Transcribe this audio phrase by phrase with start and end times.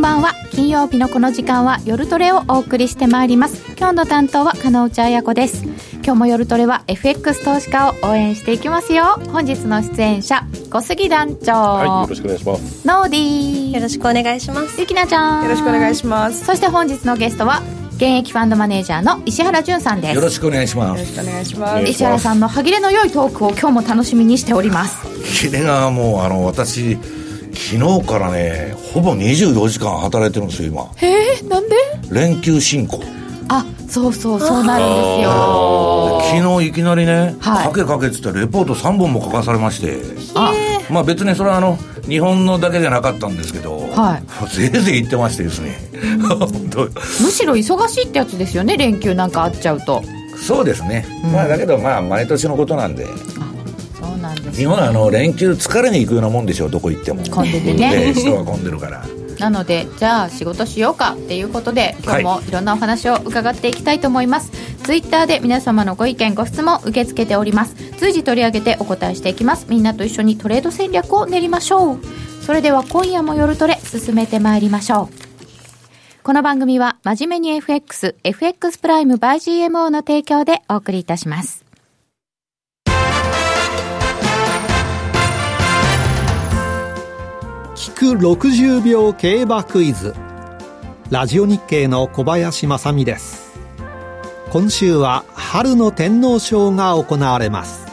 [0.00, 0.32] んばんは。
[0.50, 3.62] 金曜日のこの時間は夜トレをお送りしてまいります。
[3.76, 5.62] 今日の担当は加納内彩子です。
[6.02, 9.20] 今日も夜トレは FX 投資家を応援していきますよ。
[9.30, 11.52] 本日の出演者小杉団長。
[11.52, 12.86] はいよろしくお願いします。
[12.86, 13.74] ノーディー。
[13.74, 14.80] よろしくお願いします。
[14.80, 15.44] ゆきなちゃん。
[15.44, 16.46] よろしくお願いします。
[16.46, 17.60] そして本日のゲストは
[17.96, 20.14] 現役ファンドマネージャーの石原潤さんです。
[20.14, 21.84] よろしくお願いしまよろしすくお願いします。
[21.84, 24.96] 石原さんの歯切れの良いトークを今日も楽しみにしております。
[25.46, 26.96] キレがもうあの私
[27.68, 30.90] 昨日からねほぼ24時間働いてるんですよ今。
[31.02, 31.76] えー、なんで？
[32.10, 33.00] 連休進行。
[33.48, 36.20] あそうそうそうなるんですよ。
[36.32, 37.66] 昨日いきなりね、はい。
[37.66, 40.00] かけかけっつってレポート3本も書かされまして。
[40.34, 40.52] あ
[40.90, 41.76] まあ別にそれはあの
[42.08, 44.56] 日本のだけじゃなかったんですけど、はい。
[44.56, 45.78] ぜいぜい言ってましてですね。
[47.20, 50.02] むしろ忙しいってやつですよね連休なんかあっちゃうと。
[50.36, 53.06] そうですね、まあだけどまあ毎年のことなんで
[54.52, 57.22] 日本はあの連休疲れに行くようなもんでしょどこ行っても。
[57.24, 58.12] 混んでてね。
[58.12, 59.04] で人が混んでるから。
[59.38, 64.50] なのでじゃあ仕事しようかっていうことで今日もいろんなお話を伺っていきたいと思います、
[64.82, 67.74] ツイッターで皆様のご意見ご質問受け付けております。
[67.98, 69.66] 随時取り上げてお答えしていきます。
[69.68, 71.98] みんなと一緒にトレード戦略を練りましょう。
[72.44, 75.20] それでは今夜も夜トレ進めてまいりましょう。
[76.22, 81.69] この番組は真面目に FX、FX プライム by GMO の提供でお送りいたします。
[88.00, 90.14] 聞く60秒競馬クイズ
[91.10, 93.60] ラジオ日経の小林正美です。
[94.50, 97.86] 今週は春の天皇賞が行われます。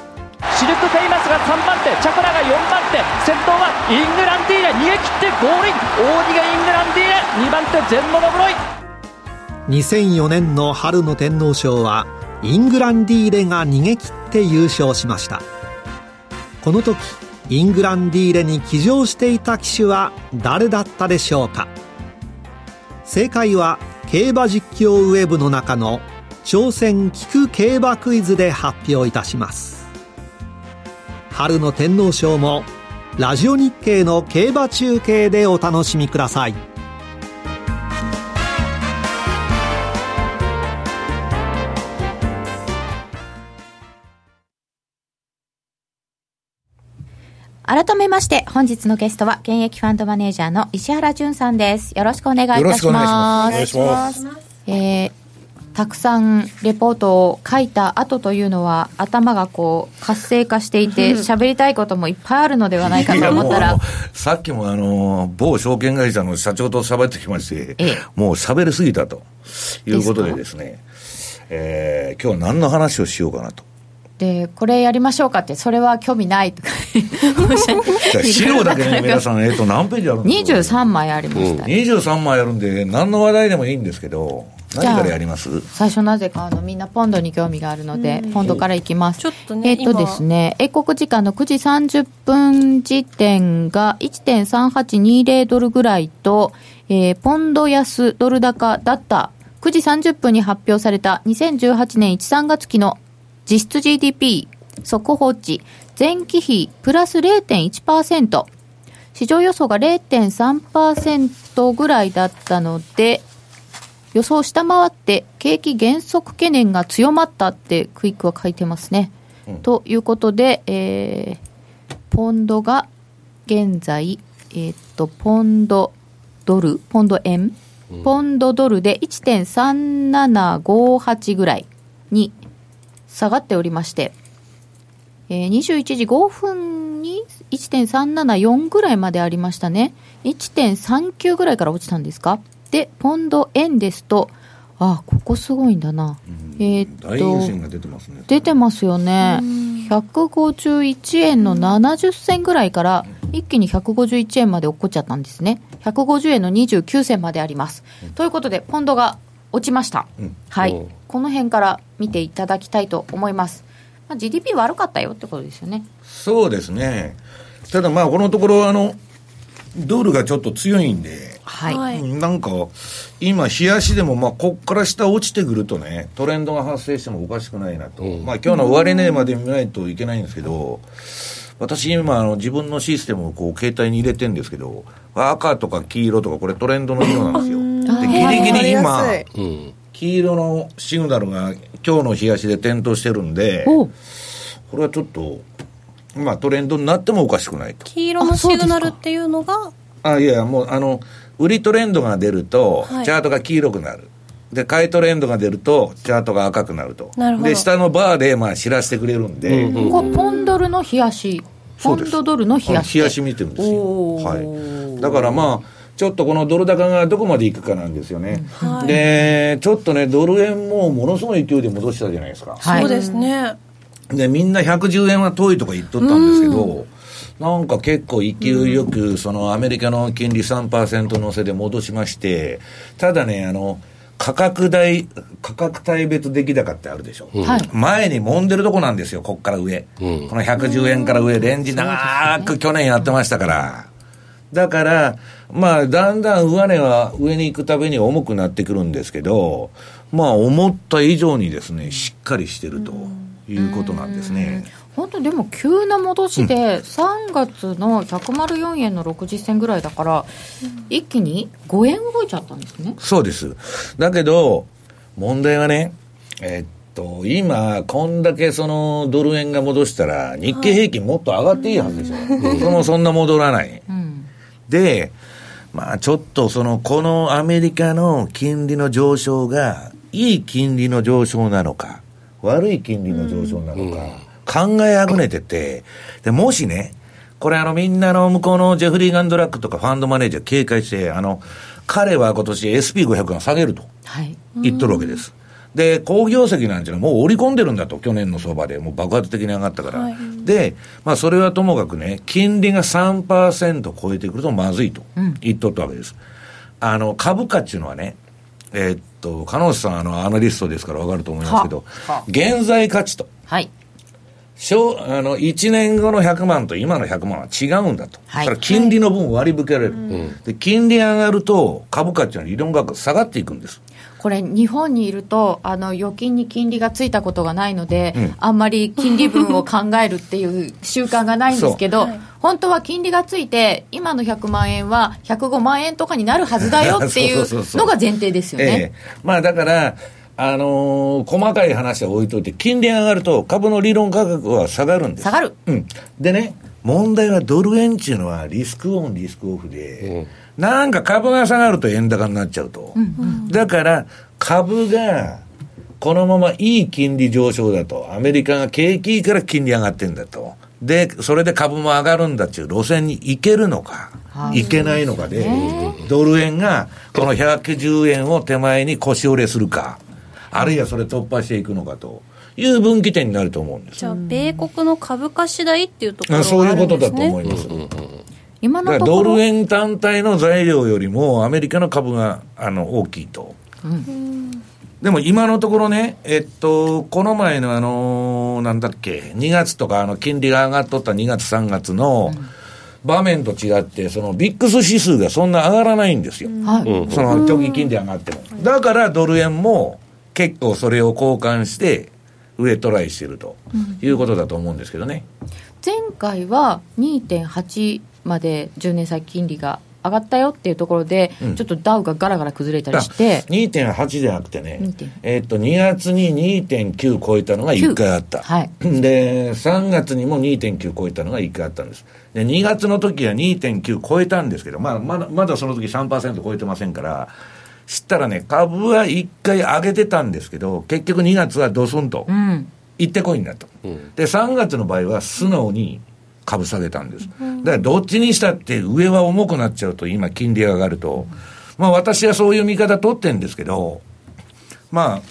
[0.57, 2.99] シルク・フェイマスが3番手チャコラが4番手
[3.29, 5.75] 先頭はイングランディーレ逃げ切ってゴールイン。
[5.75, 8.53] 大逃げイングランディーレ2番手ゼンモノブロイ
[9.67, 12.07] 2004年の春の天皇賞は
[12.43, 15.41] イングランディーレが逃げ切って優勝しました。
[16.63, 16.97] この時
[17.49, 21.67] イングランディーレに騎乗していた騎手は誰だったでしょうか？
[23.05, 26.01] 正解は競馬実況ウェブの中の
[26.43, 29.87] 挑戦聞く競馬クイズで発表いたします。
[31.31, 32.63] 春の天皇賞も
[33.17, 36.76] ラジオ日経の競馬中継でお楽しみください。
[47.67, 51.91] 改めまして本日のゲストは現役ファンドマネージャーの石原潤さんです。
[51.97, 54.21] よろしくお願いいたしよろしくお願ますいします。
[54.21, 54.47] お願いします。
[54.67, 55.11] えー
[55.73, 63.77] たくさんレポートを書いた後というのは頭がこう活性化していて喋りたいこともいっぱいあるのではないかと思ったら。
[64.11, 67.97] さっきもあの某証券会社の社長と喋ってきまして、ええ。
[68.15, 69.21] もう喋りすぎたと
[69.85, 70.79] いうことでですね。
[71.51, 73.63] えー今日は何の話をしようかなと
[74.17, 76.69] でこれやりましょうかってそれは興味ないとか
[78.23, 84.45] 資料だけね皆さん、えっと何ページあるんですか23枚ありました、23枚あるんで何の話題でもいいんですけど
[84.75, 85.61] 何からやります？
[85.61, 89.19] 最初なぜかあのみんなポンドに興味があるので、ポンドからいきます。
[89.19, 96.51] ちょっとねえっ、とですね、英国時間の9時30分時点が1.3820ドルぐらいと、
[96.89, 99.79] えーポンド安ドル高だった9時
[100.09, 102.97] 30分に発表された2018年1、3月期の
[103.49, 104.47] 実質 GDP
[104.83, 105.61] 速報値
[105.97, 108.45] 前期比プラス0.1%
[109.13, 113.21] 市場予想が0.3%ぐらいだったので
[114.13, 119.11] 予想を下回って景気減速懸念が強まったってクイックは書いてますね。
[119.61, 121.47] ということで、えー
[122.09, 122.87] ポンドが
[123.45, 124.17] 現在、
[124.51, 125.93] えーっとポンド
[126.45, 127.55] ドルポンド円、
[128.03, 131.67] ポンドドルで1.3758ぐらい
[132.09, 132.33] に
[133.07, 134.11] 下がっておりまして、
[135.29, 139.93] えー21時5分に1.374ぐらいまでありましたね。
[140.23, 142.39] 1.39ぐらいから落ちたんですか？
[142.71, 144.29] で、ポンド円ですと、
[144.79, 146.17] あ、ここすごいんだな。
[146.59, 149.39] えーっ大優先と、が出てますね出てますよね。
[149.89, 155.61] 151円の70銭ぐらいから、一気に151円まで落っこっちゃったんですね。
[155.83, 157.83] 150円の29銭まであります。
[158.15, 159.17] ということで、ポンドが
[159.53, 160.07] 落ちました。
[160.19, 160.87] うんはいうん。
[161.07, 163.63] この辺から見ていただきたいと思います。
[164.09, 165.85] まあ、GDP 悪かったよってことですよね。
[166.03, 167.15] そうですね
[167.71, 168.93] ただまあこのところあの
[169.77, 171.75] ドルがちょっと強いんではい。
[171.75, 172.49] はいなんか
[173.19, 180.79] 今冷やしでもまあこっから下落ちてくるとねトレンドが発生してもおかしくないなと、うんまあ今日の終値まで見ないといけないんですけど
[181.59, 187.59] 私今あの自分のシステムをこう携帯に入れてるんですけど赤とか黄色とかこれトレンドの色なんですよ
[188.01, 189.73] でギリギリ今うん。
[189.97, 191.53] 黄色のシグナルが
[191.83, 193.89] 今日の冷やしで点灯してるんでこ
[194.73, 195.41] れはちょっと
[196.15, 197.83] まあトレンドになってもおかしくないと。
[197.85, 199.71] 黄色のシグナルっていうのが？
[200.03, 200.99] あ、いや、もう、あの、
[201.37, 203.05] 売りトレンドが出ると、はい。
[203.05, 204.07] チャートが黄色くなる。
[204.51, 207.11] で、買いトレンドが出ると、チャートが赤くなると。
[207.17, 207.49] なるほど。
[207.49, 211.43] で、下のバーで、まあ、知らせてくれるんで、こうポンドルの冷やし
[211.83, 214.15] ポンドドルの冷やし冷やし見てるんですよ。
[214.15, 214.39] は
[214.97, 215.01] い。
[215.01, 218.43] だからまあ、ちょっとこのドル高がどこまでいくかなんですよね。
[218.53, 222.55] はいで、ちょっとね、ドル円もものすごい勢いで戻したじゃないですか。
[222.57, 223.55] はいそうですね。
[224.09, 226.85] で、みんな110円は遠いとか言っとったんですけど、
[227.39, 232.59] なんか結構勢いよく、そのアメリカの金利3%乗せで戻しまして、
[232.97, 233.79] ただね、あの、
[234.19, 235.07] 価格帯、
[235.41, 237.29] 価格帯別出来高ってあるでしょ。
[237.33, 239.87] はい前に揉んでるとこなんですよ、こっから上。
[239.99, 240.05] こ
[240.35, 243.86] の110円から上、レンジ長く去年やってましたから。
[244.53, 245.17] だから、
[245.51, 249.71] まあ、だんだん上値は上に行くたびに重くなってくるんですけど、
[250.11, 252.93] まあ、思った以上にですね、しっかりしてると
[253.49, 254.65] いうことなんですね。
[254.95, 260.25] 本当でも急な戻しで3月の104円の60銭ぐらいだから
[260.89, 263.55] 一気に5円動いちゃったんですねそうです。
[263.99, 264.65] だけど、
[265.15, 265.93] 問題はね、
[266.41, 272.59] えっと、今、こんだけそのドル円が戻したら、日経平均もっと上がっていいはずでしょ。
[272.59, 273.83] そのそんな戻らない。
[273.87, 274.06] うん
[274.69, 275.11] で、
[275.73, 282.01] まあちょっとその、このアメリカの金利の上昇が、いい金利の上昇なのか、
[282.41, 283.91] 悪い金利の上昇なの
[284.45, 285.83] か、考えあぐねてて、
[286.23, 286.93] で、もしね、
[287.39, 291.41] これあのみんなの向こうのジェフリー・ガンドラックとかファンドマネージャー警戒して、あの、
[291.85, 295.33] 彼は今年 SP500 が下げるとはい言っとるわけです。
[295.77, 299.99] で、好業績なんていうのはもう織り込んでるんだと、去年の相場で、もう爆発的に上がったから。
[299.99, 300.15] はい。
[300.43, 305.03] で、まあそれはともかくね、金利が3%超えてくるとまずいと
[305.39, 306.15] 言っとったわけです。
[306.79, 308.15] あの、株価っていうのはね、
[308.73, 311.85] えーっと、加納さん、あの、アナリストですからわかると思いますけど
[312.27, 313.69] 現在価値と、はい。
[314.55, 318.45] 小あの1年後の100万と今の100万は違うんだと、はい。
[318.45, 319.95] それは金利の分割り引けられる、
[320.43, 323.81] で、金利上がると、株価っていうのは理論価格下がっていくんです。
[324.19, 338.65] これ日本にいるとあの預金に金利がついたことがないので、うんあんまり金利分を考えるっていう習慣がないんですけど、はい本当は金利がついて今の100万円は105万円とかになるはずだよ っていそうのが前提ですよね。
[338.65, 338.91] ええ
[339.23, 339.95] まあだから、
[340.37, 345.23] あのー細かい話は置いといて、金利が上がると株の理論価格は下がるんです。
[345.23, 345.85] 下がるうん。
[346.19, 346.53] でね、
[346.83, 352.93] 問題はドル円っていうのはリスクオン、リスクオフで、なんか株が下がると円高になっちゃうと。
[353.49, 354.05] だから、
[354.39, 355.39] 株が、
[355.99, 360.55] このままいい金利上昇だと、アメリカが景気いいから金利上がってんだと。
[360.81, 364.59] で、それで株も上がるんだっていう路線に行けるのか、はい。
[364.61, 365.47] いけないのかで、
[366.07, 369.99] ドル円がこの110円を手前に腰折れするか、
[370.51, 372.21] あるいはそれ突破していくのかと。
[372.59, 373.99] いう分岐点になると思うんです。
[373.99, 377.11] じゃあ、米国の株価次第っていうところあそういうことだ。
[377.11, 377.67] と思います。
[377.67, 378.16] 今だからのと
[378.91, 383.55] ころドル円単体の材料よりもアメリカの株があの大きいと。
[385.01, 392.31] でも今のところね、えっと、この前のあのーなんだっけ、2月とかあの金利が上がっとった2月3月の
[393.05, 396.49] 場面と違って、そのビックス指数がそんな上がらないんですよ。
[396.65, 398.41] はいその長期金利上がっても。
[398.63, 399.99] だからドル円も
[400.33, 402.11] 結構それを交換して
[402.57, 403.55] 上トライしてると
[404.01, 405.23] いうことだと思うんですけどね。
[405.85, 411.55] 前回は2.8まで10年債金利が上がったよっていうところで、うん。
[411.55, 414.79] ちょっとダウがガラガラ崩れたりして、2.8じゃなくてね。
[414.81, 418.41] 2.8、えっと、2月に2.9超えたのが1回あった。
[418.41, 418.69] はい。
[418.81, 422.05] で、3月にも2.9超えたのが1回あったんです。
[422.33, 427.27] で、2月の時は2.9超えたんですけど、まあ、まだ、まだその時3%超えてませんから、
[427.85, 432.67] 知ったらね、株は1回上げてたんですけど、結局2月はドスンとう、ん、
[432.99, 433.67] 行ってこいになった。
[434.15, 436.01] で、3月の場合は素直に
[436.47, 437.27] 株下げたんです。
[437.27, 441.27] だからどっちにしたって上は重くなっちゃうと、今金利が上がると。
[441.77, 444.01] まあ私はそういう見方取ってんですけど、
[444.89, 445.21] まあ、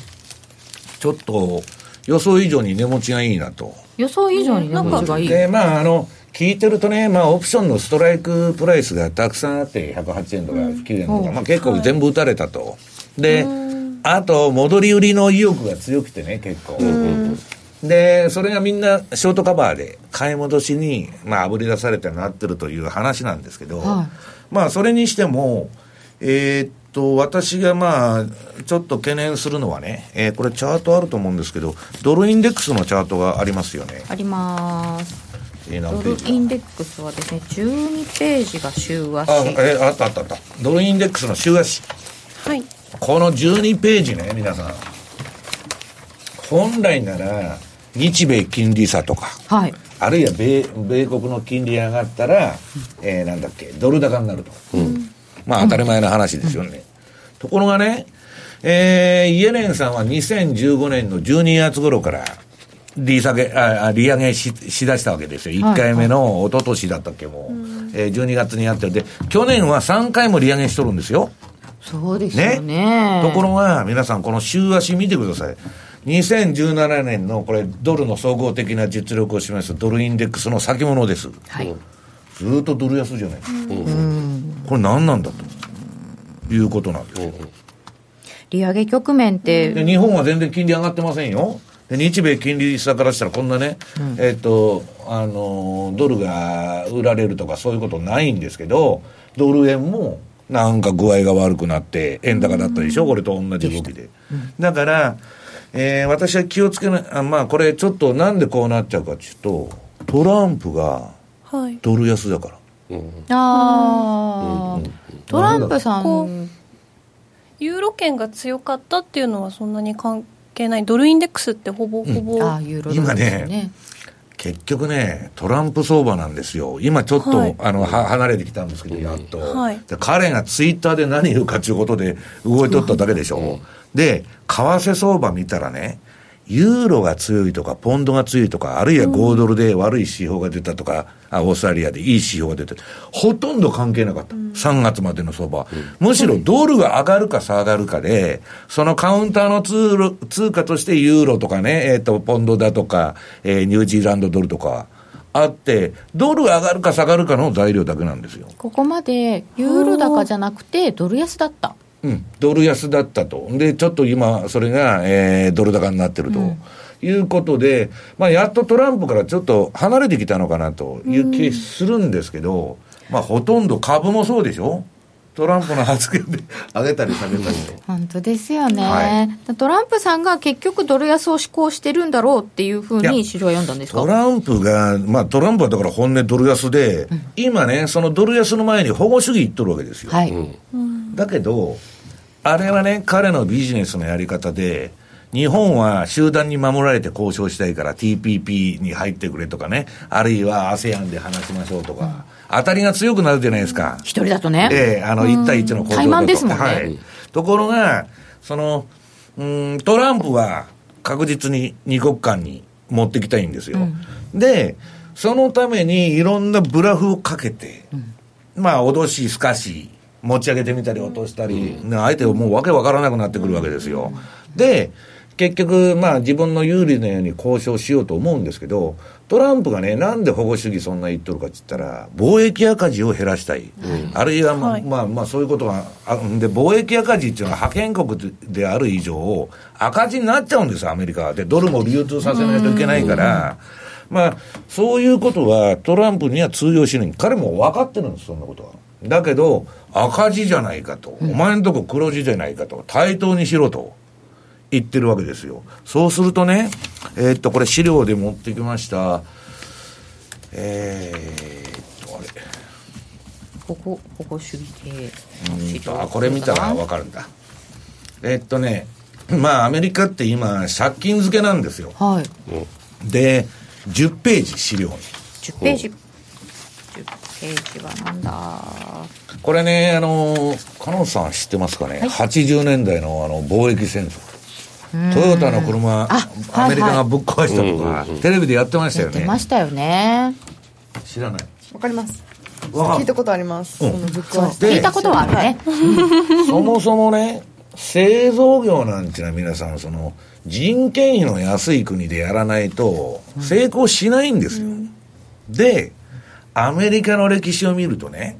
[1.00, 1.62] ちょっと
[2.06, 3.75] 予想以上に値持ちがいいなと。
[3.96, 5.28] 予想以上に値持ちがいい。
[5.28, 12.76] で、まああの、聞いてるとね、まあオプションのストライクプライスがたくさんあって、108円とか9円とか、まあ結構全部打たれたと。
[13.16, 13.46] で、
[14.02, 16.76] あと、戻り売りの意欲が強くてね、結構。
[17.83, 24.09] で、それがみんなショートカバーで買い戻しに、まあ、あぶり出されてなってるという話なんですけど、は
[24.50, 25.68] いまあ、それにしても、
[26.21, 28.25] えーっと、私がまあ、
[28.64, 34.02] ちょっと懸念するのはね、えーこれチャートあると思うんですけど、ドルインデックスのチャートがありますよね。
[34.09, 35.14] あります。
[35.71, 39.30] えードルインデックスはですね、12ページが週足。
[39.30, 40.37] あ、えーあったあったあった。
[40.62, 41.83] ドルインデックスの週足。
[42.47, 42.62] はい。
[42.99, 44.75] この12ページね、皆さん。
[46.49, 47.59] 本来なら、
[47.96, 49.74] 日米金利差とか、はい。
[49.98, 52.54] あるいは米米国の金利上がったら、
[53.02, 54.52] えー、なんだっけ、ドル高になると。
[55.46, 56.82] まあ当たり前の話ですよね。
[57.38, 58.06] ところがね、
[58.62, 62.24] えー、イエレンさんは2015年の12月頃から、
[62.96, 65.60] 利下げ、あ利上げししだしたわけですよ。
[65.60, 67.66] 1回目の一昨年だったっけ、もう。
[67.94, 71.30] えー、12月にやってて、去年は3回も利上げしとるんですよ。
[71.80, 73.20] そうですよね。
[73.22, 75.56] ところが、皆さん、この週足見てください。
[76.06, 81.30] 2017年のこれ、ドルの総合的な実力を示すドルインデックスの先物です。
[81.48, 81.75] はい。
[82.36, 83.75] ずっとドル安じゃないですか。
[84.68, 85.30] これ何なんだ
[86.48, 87.32] ということなんですよ。
[88.50, 91.60] 利上げ局面って、で日本は全然金利上がってませんよ。
[91.88, 93.76] で日米金利差からしたらこんなね、
[94.18, 99.02] えっ、と、あのードルが売られるとかそういうことないんですけど、
[99.36, 104.08] ドル円もなんか具合が悪くなって、円高だったでしょ、これと同じ動きで。
[104.60, 105.16] だから、
[105.73, 109.68] えー私は気をつけない、あまあこれちょっとなんでこうなっちゃうかっていうと、
[110.06, 111.11] トランプが
[111.44, 111.78] はい。
[111.80, 112.58] ドル安だから。
[113.30, 114.80] ああ、
[115.26, 116.50] トランプさこん、
[117.58, 120.85] ユーロ圏が強かったっていうのはそんなに関係ない。
[120.85, 122.42] ドルインデックスってほぼほぼ。
[122.44, 123.70] ああ、ユーロドルですよね。
[124.37, 126.78] 結局ね、トランプ相場なんですよ。
[126.80, 129.38] 今ちょっと、はいあの、は離れてきたんですけど、やっと。
[129.38, 133.61] はいで彼がツイッターで何言うかということで動いとっただけでしょ。
[133.96, 135.98] で、為替相場見たらね、
[136.46, 144.36] ユーロが強いとか、ポンドが強いとか、あるいは5ドルで悪い指標が出たとか、あオーストラリアでいい指標が出て、ほとんど関係なかった。
[144.36, 145.66] 3月までの相場は。
[145.98, 154.86] むしろドルが上がるか下がるかで、そのカウンターの通路通貨としてユーロとかね、えっ、と、ポンドだとか、えーニュージーランドドルとか、
[155.32, 158.46] あって、ドル上がるか下がるかの材料だけなんですよ。
[158.56, 161.74] ここまでユーロ高じゃなくてドル安だった。
[162.06, 163.48] うん、ドル安だったと。
[163.52, 166.38] で、ちょっと今、それが、えードル高になってると。
[167.02, 172.78] いうことで、まあ、やっとトランプからちょっと離れてきたのかなという気するんですけど、
[173.10, 174.82] まあ、ほとんど株もそうでしょ？
[175.34, 176.38] トランプの発言で
[176.75, 177.75] 上げたり下げたりと。
[177.86, 184.00] 本当ですよね、はトランプさんが結局ドル安を志向してるんだろうっていうふうに市場は読んだんですか？
[184.00, 190.10] トランプが、まあ、トランプはだから本音ドル安で、今ね、そのドル安の前に保護主義言っとるわけですよ。
[190.10, 190.32] はい、
[191.14, 191.76] だけど、
[192.48, 194.92] あれはね、彼のビジネスのやり方で、
[195.32, 203.98] 日本は集団に守られて交渉したいから TPP に入ってくれとかね、あるいは ASEAN で話しましょうとか、当たりが強くなるじゃないですか。
[204.02, 205.96] 一人だとね、ええあの、1対1の交渉だと。
[205.96, 206.64] 怠慢ですもんね。
[206.64, 206.98] はい。
[207.32, 208.06] ところが、
[208.40, 208.86] その、
[209.36, 210.66] うん、トランプは
[211.02, 213.78] 確実に二国間に持ってきたいんですよ。
[214.32, 214.76] で、
[215.16, 217.86] そのためにいろんなブラフをかけて、
[218.54, 219.90] まあ、脅し、すかし、
[220.23, 224.12] 持ち上げてみたり落としたり、ね相手をもうわけわからなくなってくるわけですよ。
[224.54, 224.90] で、
[225.37, 228.96] 結局、まあ自分の有利なように交渉しようと思うんですけど、
[229.28, 233.70] トランプがね、なんで保護主義そんな言っとるかって言ったら、貿易赤字を減らしたい。
[234.14, 241.35] あるいは、まあ、はいまあ、まあ、そういうことが、あで、貿易赤字っていうのは覇権国である以上、赤字になっちゃうんですよ、アメリカは。
[241.35, 243.58] で、ドルも流通させないといけないから、
[244.08, 244.37] まあ、
[244.68, 247.12] そういうことはトランプには通用しない。
[247.18, 248.70] 彼も分かってるんです、そんなことは。
[249.02, 251.16] だけど、赤字じゃないかと。
[251.20, 252.84] お前んとこ黒字じゃないかと。
[252.86, 253.94] 対等にしろと。
[254.70, 255.62] 言ってるわけですよ。
[255.84, 256.70] そうするとね、
[257.16, 259.22] えーっと、これ資料で持ってきました。
[260.52, 262.28] えーっと、あれ。
[263.66, 264.90] 保護保護主義系
[265.50, 267.28] のうんとあこれ見たらわかるんだ
[268.22, 268.86] えっとね
[269.28, 273.46] まあアメリカって今借金付けなんですよはいで
[273.88, 275.94] 10ページ資料に10ページ10
[277.40, 278.62] ページはなんだ？
[279.42, 284.20] これねあの加納さん知ってますかね、80年代のあの貿易戦争。
[285.12, 290.34] トヨタの車あアメリカがぶっ壊したとか、テレビでやってましたやってよねましたよね。
[291.04, 291.46] 知らない。
[291.74, 292.24] わかります。
[292.72, 293.92] 聞いたことあります、うん。
[293.92, 295.58] そのぶっ壊しで聞いたことはあるね、
[296.48, 297.42] そもそもね、
[297.74, 300.14] 製造業なんていうのは皆さん、その、
[300.46, 304.66] 人件費の安い国でやらないと、成功しないんですよ。
[305.48, 305.92] で、
[306.58, 308.38] アメリカの歴史を見るとね、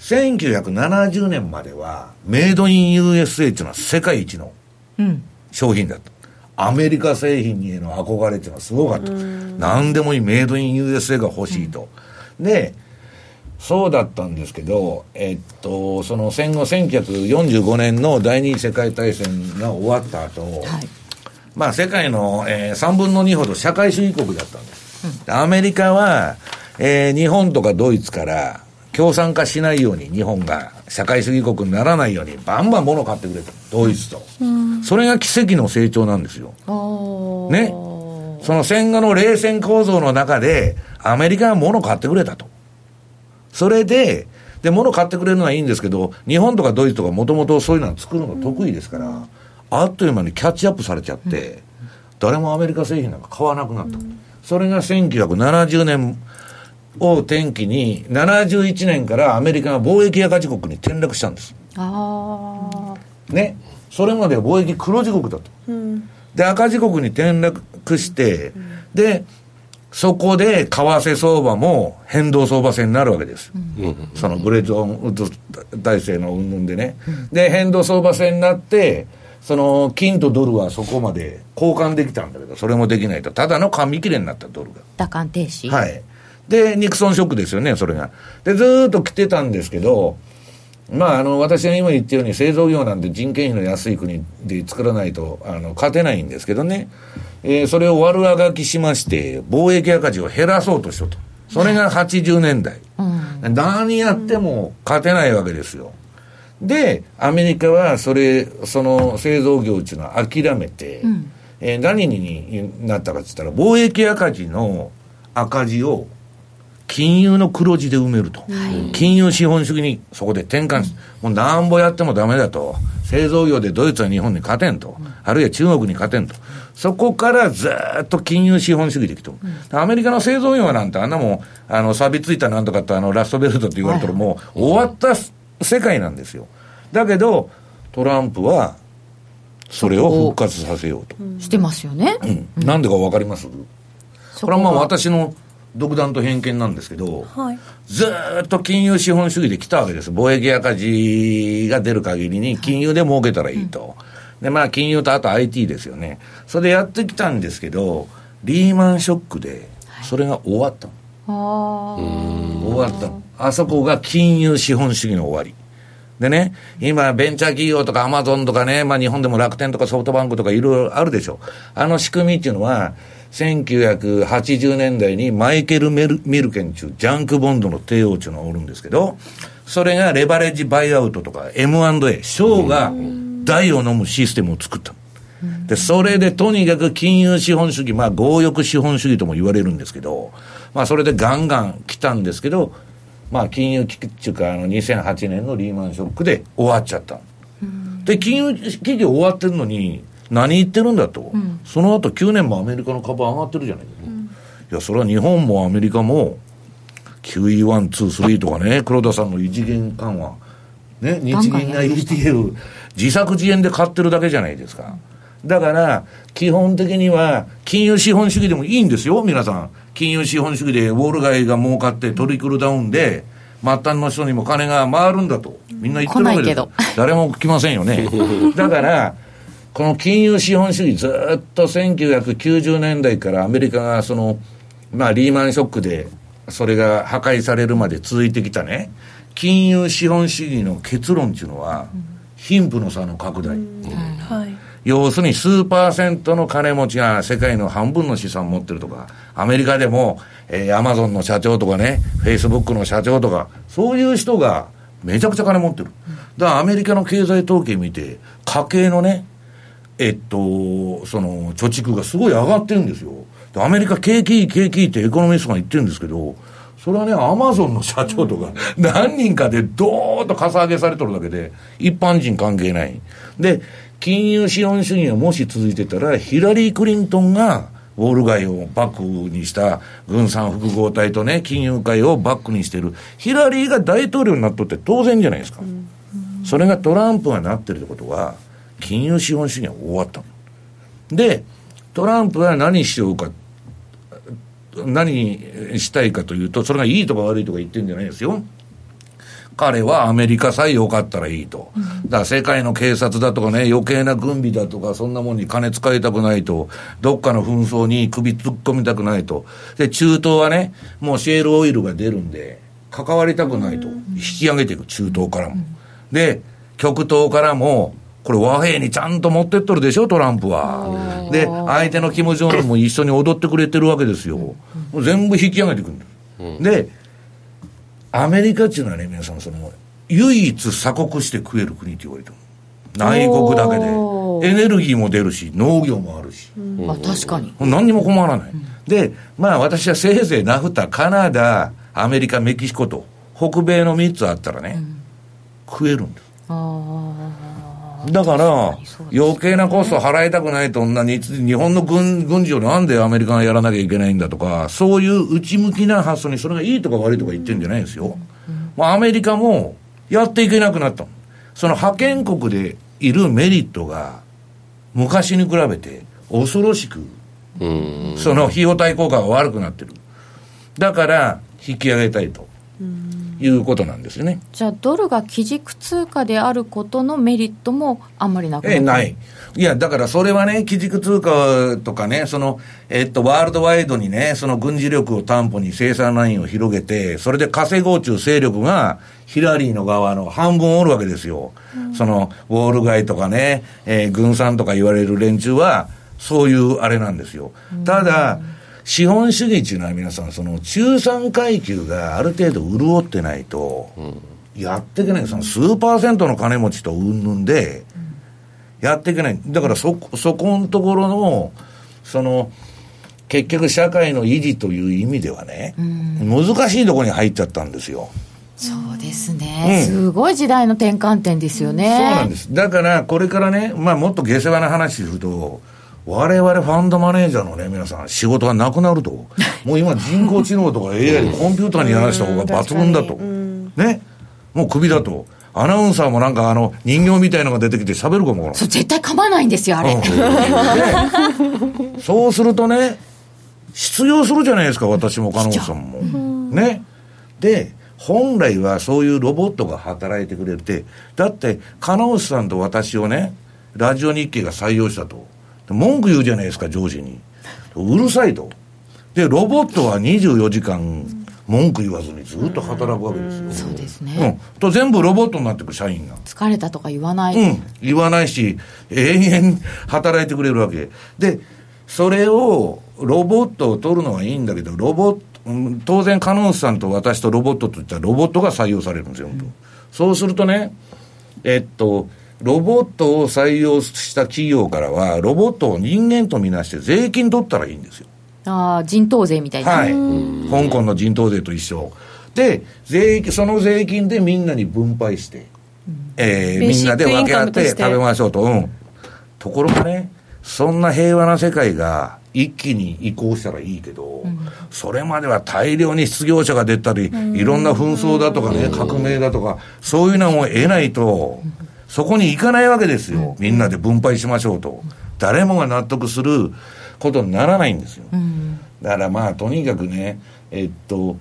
[0.00, 4.52] 1970年までは、メイドイン USA っていうのは世界一の
[4.98, 6.10] うん商品だった。
[6.56, 9.12] アメリカ製品への憧れっていうのはすごかった。
[9.12, 11.88] 何でもいいメイドイン USA が欲しいと。
[12.40, 12.74] で、
[13.60, 20.88] そうだったんですけど、えっと、その戦後1945年の第二次世界大戦が終わった後、はい
[21.54, 25.24] まあ世界の、えー3分の2ほど社会主義国だったんです。
[25.24, 26.36] でアメリカは、
[26.78, 28.60] えー日本とかドイツから
[28.92, 33.52] 共産化しないように日本が社会主義国にならないようにバンバン物買ってくれた。
[33.70, 34.22] ドイツと。
[34.82, 36.52] それが奇跡の成長なんですよ。
[37.50, 37.72] ね
[38.42, 42.48] その戦後の冷戦構造の中で、アメリカが物を買ってくれたと。
[43.52, 44.26] それで、
[44.62, 49.28] で、物買ってくれるのはいいんですけど、日本とかドイツとかもともとそういうの作るの得意ですから、
[49.70, 51.62] あっという間にキャッチアップされちゃって、
[52.18, 53.98] 誰もアメリカ製品なんか買わなくなった。
[54.42, 56.18] それが1970年
[57.00, 61.54] を転機に、71年からアメリカが貿易赤字国に転落したんです。
[61.76, 62.94] あ
[63.30, 63.56] ね。
[63.90, 65.42] それまでは貿易黒字国だと。
[65.68, 69.24] うん、で、赤字国に転落して、うん、で、
[69.90, 73.50] そこで為替相場も変動相場制になるわけです。
[73.54, 76.96] うん、そのグレートウッド体制の云々でね。
[77.32, 79.06] で、変動相場制になって、
[79.40, 84.80] その金とドルはそこまで交換できたんだけど、それもできないと、ただの紙切れになったドルが。
[84.96, 86.02] 打艦停止はい。
[86.48, 88.10] で、ニクソンショックですよね、それが。
[88.44, 90.16] で、ずっと来てたんですけど、
[90.90, 96.88] まあ、あの、私が今言ったように製造業なんて人件費の安い国で作らないと、あの、勝てないんですけどね。
[97.42, 101.18] えー、それを悪あがきしまして、貿易赤字を減らそうとしたと。
[101.48, 102.78] それが80年代。
[102.98, 105.92] うん、何やっても勝てないわけですよ。
[106.62, 114.90] で、アメリカはそれ、その製造業っていうのは諦めて、うん、えー、何になったかって言ったら、貿易赤字の
[115.34, 116.06] 赤字を
[116.88, 118.46] 金融の黒字で埋めると、は
[118.88, 126.34] い、金融資本主義にそこで転換し、もうなんぼやってもダメだと、製造業でドイツは日本に勝てんと、あるいは中国に勝てんと、
[126.74, 127.70] そこからず
[128.02, 129.34] っと金融資本主義できと、
[129.72, 135.14] うん、アメリカの製造業なんてあんなもん、あの、錆びついたなんとかってあの、ラストベルトって言われたらもう終わった
[135.62, 136.46] 世界なんですよ。
[136.90, 137.50] だけど、
[137.92, 138.76] トランプは、
[139.70, 141.16] それを復活させようと。
[141.38, 142.16] してますよね。
[142.56, 142.64] うん。
[142.64, 143.46] なんでかわかります？
[144.40, 145.34] これはまあ私の
[145.76, 150.10] 独断と偏見なんですけど、はい、ずっと金融資本主義で来たわけです。
[150.10, 153.88] 貿易赤字が出る限りに金融で儲けたらいいと。
[153.88, 154.04] は
[154.40, 156.18] い、で、まあ金融とあと IT ですよね。
[156.46, 158.08] それでやってきたんですけど、
[158.44, 159.68] リーマンショックで、
[160.02, 160.88] それが終わった
[161.26, 161.96] の。
[161.96, 163.22] はい、終わったの。
[163.38, 165.54] あそこが金融資本主義の終わり。
[166.18, 171.38] でね、今、ベンチャー企業とかアマゾンとかね、まあ日本でも楽天とかソフトバンクとかいろいろあるでしょ。
[171.74, 172.94] あの仕組みっていうのは、
[173.38, 179.16] 1980年代にマイケル・メルミルケン中、ジャンクボンドの帝王っていうのがおるんですけど、
[179.64, 182.92] それがレバレッジバイアウトとか M&A、ショーが
[183.44, 184.92] 大を飲むシステムを作った。
[185.66, 190.32] で、それでとにかく金融資本主義、まあ強欲資本主義とも言われるんですけど、
[190.74, 192.72] まあそれでガンガン来たんですけど、
[193.30, 197.20] まあ金融危機っていうか、あの2008年のリーマンショックで終わっちゃった。
[198.04, 204.30] で、金融危機終わってるのに、何言ってるんだと、うん、その後9年もアメリカの株上がってるじゃないうん、
[204.70, 206.38] いや、それは日本もアメリカも
[207.22, 210.34] QE1、2、3とかね、黒田さんの異次元緩和、
[211.00, 212.54] ね、日銀が ETF、
[212.96, 214.96] 自作自演で買ってるだけじゃないですか。
[215.44, 219.70] だから、基本的には、金融資本主義でもいいんですよ、皆さん。
[219.94, 223.24] 金融資本主義でウォール街が儲かってトリクルダウンで、
[223.62, 225.58] 末端の人にも金が回るんだと。
[225.72, 228.08] みんな言ってるわけです誰も来ませんよね。
[228.56, 229.14] だから、
[229.78, 234.40] この金融資本主義、ずっと1990年代からアメリカがその、
[234.92, 236.08] まあ、リーマンショックで、
[236.48, 238.90] それが破壊されるまで続いてきたね、
[239.36, 241.86] 金融資本主義の結論っていうのは、
[242.34, 243.56] 貧富の差の拡大。
[244.82, 254.66] 要するに数パーセントの金持ちが世界の半分の資産を持ってるとか、アメリカでも、えー、アマゾンの社長とかね、フェイスブックの社長とか、そういう人が
[255.04, 255.92] めちゃくちゃ金持ってる。
[256.36, 259.24] だからアメリカの経済統計見て、家計のね、
[259.98, 263.12] えっと、その、貯蓄がすごい上がってるんですよ。
[263.56, 266.36] アメリカ景気いい景気いいってエコノミストが言ってるんですけど、
[266.78, 273.00] それはね、アマゾンの社長とか、何人かでどーっとかさ上げされとるだけで、一般人関係ない。
[273.38, 273.60] で、
[273.98, 282.94] 金融資本主義がもし続いてたら、ヒラリー・クリントンが、ウォール街をバックにした軍産複合体とね、金融界をバックにしてる。
[283.16, 285.62] ヒラリーが大統領になっとって当然じゃないですか。
[286.44, 288.36] それがトランプがなってるってことは、
[288.80, 290.22] 金融資本主義は終わった
[291.10, 291.44] で、
[291.94, 293.30] トランプは何しようか、
[294.76, 298.42] 何したいかというと、それがいいとか悪いとか言ってるんじゃないですよ。
[299.56, 301.72] 彼はアメリカさえ良かったらいいと。
[302.04, 306.68] だから世界の警察だとかね、余計な軍備だとか、そんなもんに金使いたくないと。
[307.00, 309.44] どっかの紛争に首突っ込みたくないと。
[309.76, 312.60] で、中東はね、もうシェールオイルが出るんで、
[312.92, 313.88] 関わりたくないと。
[313.88, 315.56] 引き上げていく、中東からも。
[316.12, 316.40] で、
[316.76, 317.96] 極東からも、
[318.28, 321.30] これ和平にちゃんと持ってっとるでしょ、トランプは。
[321.32, 324.36] で、相手のキム・ジョンウンも一緒に踊ってくれてるわけですよ。
[324.36, 324.54] も
[324.92, 326.04] う全部引き上げてくるんで
[326.62, 326.62] す。
[326.62, 326.90] で、
[328.12, 329.72] アメリカっていうのはね、皆さん、その、
[330.10, 332.34] 唯一鎖国して食える国って言われてる。
[332.98, 333.86] 内国だけで。
[334.46, 336.50] エネルギーも出るし農業もあるし、
[336.86, 337.54] あ確かに。
[337.58, 338.52] 何にも困らない、
[338.86, 344.82] でまあ私はせいぜいナフタカナダアメリカメキシコと北米の3つあったらね、
[345.66, 347.47] 食えるんですあ
[348.06, 348.78] だから
[349.12, 358.16] 余計なコスト払いたくないとなに日本の軍軍事をなんでアメリカがやらなきゃいけないんだとかそういう内向きな発想にそれがいいとか悪いとか言ってるんじゃないんですよ、
[358.76, 359.76] まあ、アメリカも
[360.08, 361.04] やっていけなくなった。
[361.04, 361.08] の
[361.54, 364.20] その覇権国でいるメリットが
[364.94, 367.04] 昔に比べて恐ろしく
[367.60, 368.14] うん。
[368.16, 369.92] その費用対効果が悪くなってる。
[370.78, 372.46] だから引き上げたいと
[373.40, 379.16] いうことなんですよねじゃあドルが基軸通貨であることのメリットもあんまりなくなえ、ない。
[379.56, 391.52] いや、だからそれはね、基軸通貨とかね、その、えっと、ワールドワイドにね、その軍事力を担保に生産ラインを広げて、それで稼ごう中勢力が、ヒラリーの側の半分おるわけですよ。
[391.94, 397.52] その、ウォール街とかね、えー軍産とか言われる連中は、そういうあれなんですよ。
[397.84, 398.40] ただ、
[398.88, 403.90] 資本主義っていうのは皆さん、その中産階級がある程度潤ってないと、
[404.56, 405.28] やっていけない。
[405.28, 407.84] その数パーセントの金持ちとうんぬんで、
[408.80, 409.38] やっていけない。
[409.46, 411.52] だからそ、そこのところの、
[412.02, 412.50] その、
[413.28, 418.08] 結局社会の維持という意味ではね、難しいところに入っちゃったんですよ。
[418.56, 422.54] そうですね、うんすごい時代の転換点ですよね、そうなんです。
[422.54, 425.60] だから、これからね、まあもっと下世話な話すると、
[426.08, 429.26] 我々ファンドマネージャーのね、皆さん、仕事がなくなると。
[429.64, 433.16] もう今人工知能とか AI でコンピューターにやらした方が抜群だと。
[433.76, 434.00] ね。
[434.54, 435.26] もうクビだと。
[435.52, 440.00] アナウンサーもなんかあの、人形みたいのが出てきて喋るかもそう絶対構わないんですよあれ、で
[442.00, 442.98] そうするとね、
[443.74, 446.00] 失業するじゃないですか、私も金本さんも。
[446.54, 446.82] ね。
[447.40, 453.34] で、本来はそういうロボットが働いてくれて、だって、金本さんと私をね、
[453.76, 455.26] ラジオ日経が採用したと。
[455.68, 457.18] で文句言うじゃないですか、上司に。
[457.76, 458.50] うるさいと。
[459.14, 461.06] で、ロボットは24時間
[461.48, 463.52] 文句言わずにずっと働くわけですよ。
[463.52, 464.40] そうですうね、ん。
[464.60, 466.16] と全部ロボットになってく社員が。
[466.18, 468.58] 疲れたとか言わない、うん、言わないし、
[468.90, 470.90] 永遠働いてくれるわけ。
[471.18, 471.40] で、
[471.86, 479.30] それを、ロボットを取るのはいいんだけど、ロボット、うん当然、カノンさんと私とロボットといったら、ロボットが採用されるんですよ、
[479.90, 480.74] そうするとね、
[481.44, 482.08] えっと、
[482.42, 488.06] ロボットを採用した企業からは、ロボットを人間とみなして税金取ったらいいんですよ。
[488.44, 489.90] ああ人頭税みたいな、はい。
[490.50, 491.92] 香港の人頭税と一緒。
[492.34, 495.46] で、税金、その税金でみんなに分配して、
[496.16, 498.42] えーベーみんなで分け合って食べましょうと。
[498.42, 498.70] うん。
[499.38, 500.10] ところがね、
[500.42, 504.24] そんな平和な世界が一気に移行したらいいけど、
[504.70, 511.42] それまでは大量に失業者が出たり、いろんな紛争だとかね、革命だとか、そういうのも得ないと、
[511.88, 513.34] そこに行かないわけですよ。
[513.38, 514.82] みんなで分配しましょうと。
[515.18, 516.52] 誰もが納得する
[516.98, 518.04] ことにならないんですよ。
[518.82, 520.20] だからまあ、とにかくね、
[520.50, 521.16] えっと、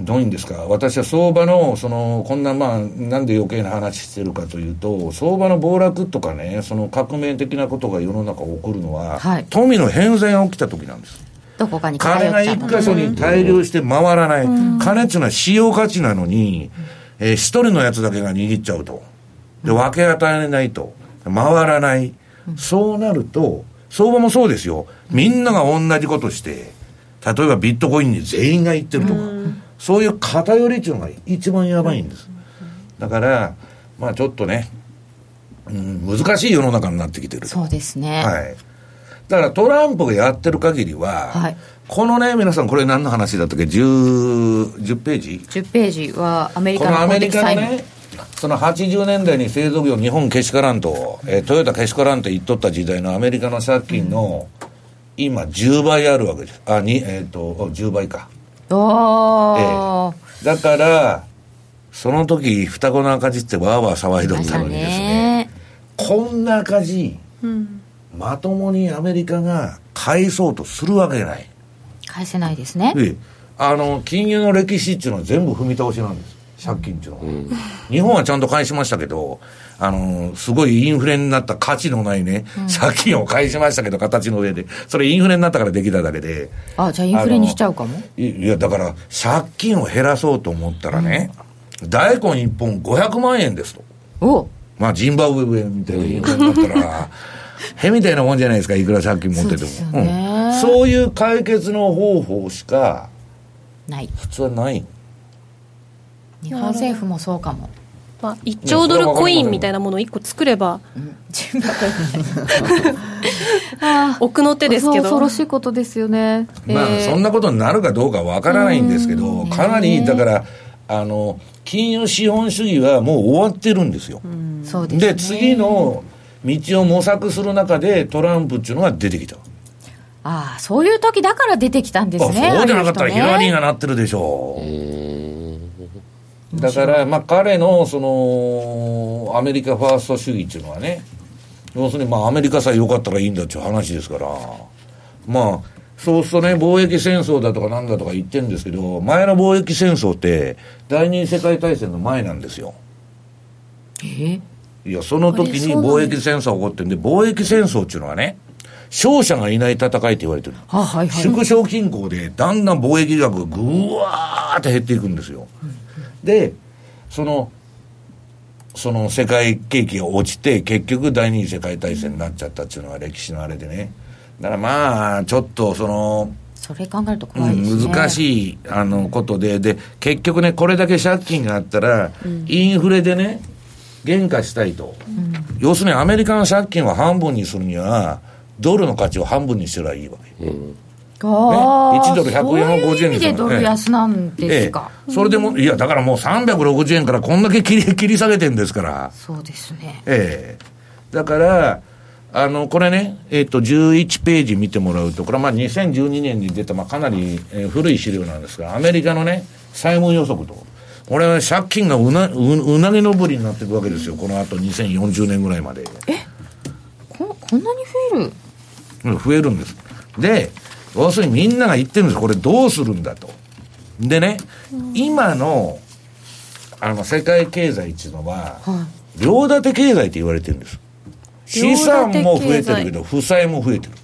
[0.00, 11.26] どういうんですか、私は相場の、その、こんなまあ、なんで余計な話してるかというと、相場の暴落とかね、その革命的なことが世の中起こるのは、はい富の偏在が起きた時なんです。
[11.56, 14.46] どこかに金が一箇所に大量して回らない。
[14.78, 16.70] 金っていうのは使用価値なのに、
[17.18, 19.02] えー一人のやつだけが握っちゃうと。
[19.64, 20.94] で、分け与えないと。
[21.24, 22.14] 回らない。
[22.56, 24.86] そうなると、相場もそうですよ。
[25.10, 26.72] みんなが同じことして、
[27.24, 29.20] 例えばビットコインに全員が行ってるとか、
[29.78, 32.28] そういう偏りっていうのが一番やばいんです。
[32.98, 33.54] だから、
[33.98, 34.70] まあちょっとね、
[35.66, 37.48] うん、難しい世の中になってきてると。
[37.48, 38.56] そうですね、はい。
[39.28, 41.56] だからトランプがやってる限りは、はい
[41.88, 47.84] このね、皆さん、これ何の話だったっけ？10, 10ページ？10ページはアメリこカの公のアメリカのね、
[48.36, 54.48] その80年代に製造業日本けしからんと、えートヨタけしからんって言っとった時代のアメリカの借金の、
[55.16, 56.62] 今10倍あるわけです。
[56.66, 58.28] あ、に、えっ、と、10倍か。
[58.70, 61.24] おー、だから、
[61.90, 65.50] その時、双子の赤字ってわーわー騒いどったのにですね、
[65.96, 67.18] こんな赤字、
[68.16, 71.50] まともにアメリカが返そうとするわけない。
[72.06, 73.16] 返せないですね、で、
[73.58, 76.37] あの、金融の歴史っていうのは全部踏み倒しなんです。
[76.62, 77.60] 借金っていうのは。
[77.88, 79.38] 日本はちゃんと返しましたけど、
[79.78, 82.44] あの、すごいインフレになった価値のないね、
[82.80, 84.66] 借金を返しましたけど、形の上で。
[84.88, 86.50] それインフレになったからできただけで。
[86.76, 88.02] あじゃあインフレにしちゃうかも？
[88.16, 91.30] いいや、だから、借金を減らそうと思ったらね、
[91.88, 93.82] 大根1本500万円ですと。
[94.20, 97.08] おまあ、ジンバブエみたいな言い方になったら、
[97.76, 99.66] へみたいなもんじゃないですか、いくら借金持ってても。
[99.66, 103.10] そうですよねうんそういう解決の方法しか、
[103.86, 104.84] ない普通はない。
[106.42, 107.68] 日本政府もそうかも。
[108.20, 110.80] まあ、1兆ドルコインみたいなものを1個作れば、
[114.18, 115.02] 奥の手ですけど。
[115.04, 120.44] 恐ろしいことですよね、まあ、そんなことになるかどうかわからないんですけど、かなりだから、
[120.88, 124.20] あの金融資本主義はもう終わってるんですよ。
[124.88, 126.02] で次の
[126.44, 129.36] 道を模索する中で、トランプっていうのが出てきた。
[130.24, 135.07] ああそういう時だから出てきたんですあねそうじゃなかったらヒラリーがなってるでしょう。
[136.54, 141.02] だから、まあ、彼の、その、アメリカファースト主義っていうのはね、
[141.74, 144.28] 要するに、まあ、アメリカさえ良かったらいいんだっていう話ですから、
[145.26, 150.56] まあ、そうするとね、貿易戦争だとかなんだとか言ってるんですけど、前の貿易戦争って、
[150.88, 152.72] 第二次世界大戦の前なんですよ。
[154.02, 154.40] え？
[154.86, 158.38] いや、その時に貿易戦争が起こってるんで、貿易戦争っていうのはね、
[158.90, 160.56] 勝者がいない戦いって言われてる。
[160.68, 163.60] あはいはい縮小均衡でだんだん貿易額がぐ
[163.96, 165.46] わーって減っていくんですよ。
[166.24, 166.52] で、
[167.10, 167.50] その、
[168.74, 173.90] その世界景気が落ちて、結局第二次世界大戦になっちゃったっていうのは歴史のあれでね。
[174.40, 182.12] だからまあ、ちょっとその、それ考えると怖いですね、うん難しいあのことで、で、結局ね、これだけ借金があったら、
[182.46, 183.40] インフレでね、
[184.04, 184.94] 減価したいと。
[185.58, 188.20] 要するにアメリカの借金を半分にするには、
[188.60, 190.46] ドルの価値を半分にすればいいわけ。
[191.22, 199.10] ああ1ドル100円を50円にそういう意味でドル安なんですか、ええ、それでも、いや、だからもう360円からこんだけ切り 切り下げてんですから。
[199.12, 200.64] そうですねええ。
[201.10, 201.80] だから、
[202.32, 210.54] あの、これね、えっ、と、11ページ見てもらうと、これはまあ2012年に出た、まあかなり、えー古い資料なんですが、アメリカのね、債務予測と。
[211.08, 214.14] これは借金がうな、ううなぎ登りになっていくわけですよ。
[214.14, 215.84] この後2040年ぐらいまで。
[217.08, 217.80] ここんなに
[218.12, 218.32] 増える？
[219.04, 219.74] うん増えるんです。
[220.18, 220.50] で、
[221.02, 222.20] 要するにみんなが言ってるんです。
[222.20, 223.30] これどうするんだと。
[224.00, 224.36] でね、
[224.94, 225.78] 今の、
[226.80, 228.60] あの、世界経済っていうのは、
[229.18, 230.78] 両立て経済って言われてるんです。
[231.46, 233.94] 資産も増えてるけど、負債も増えてる。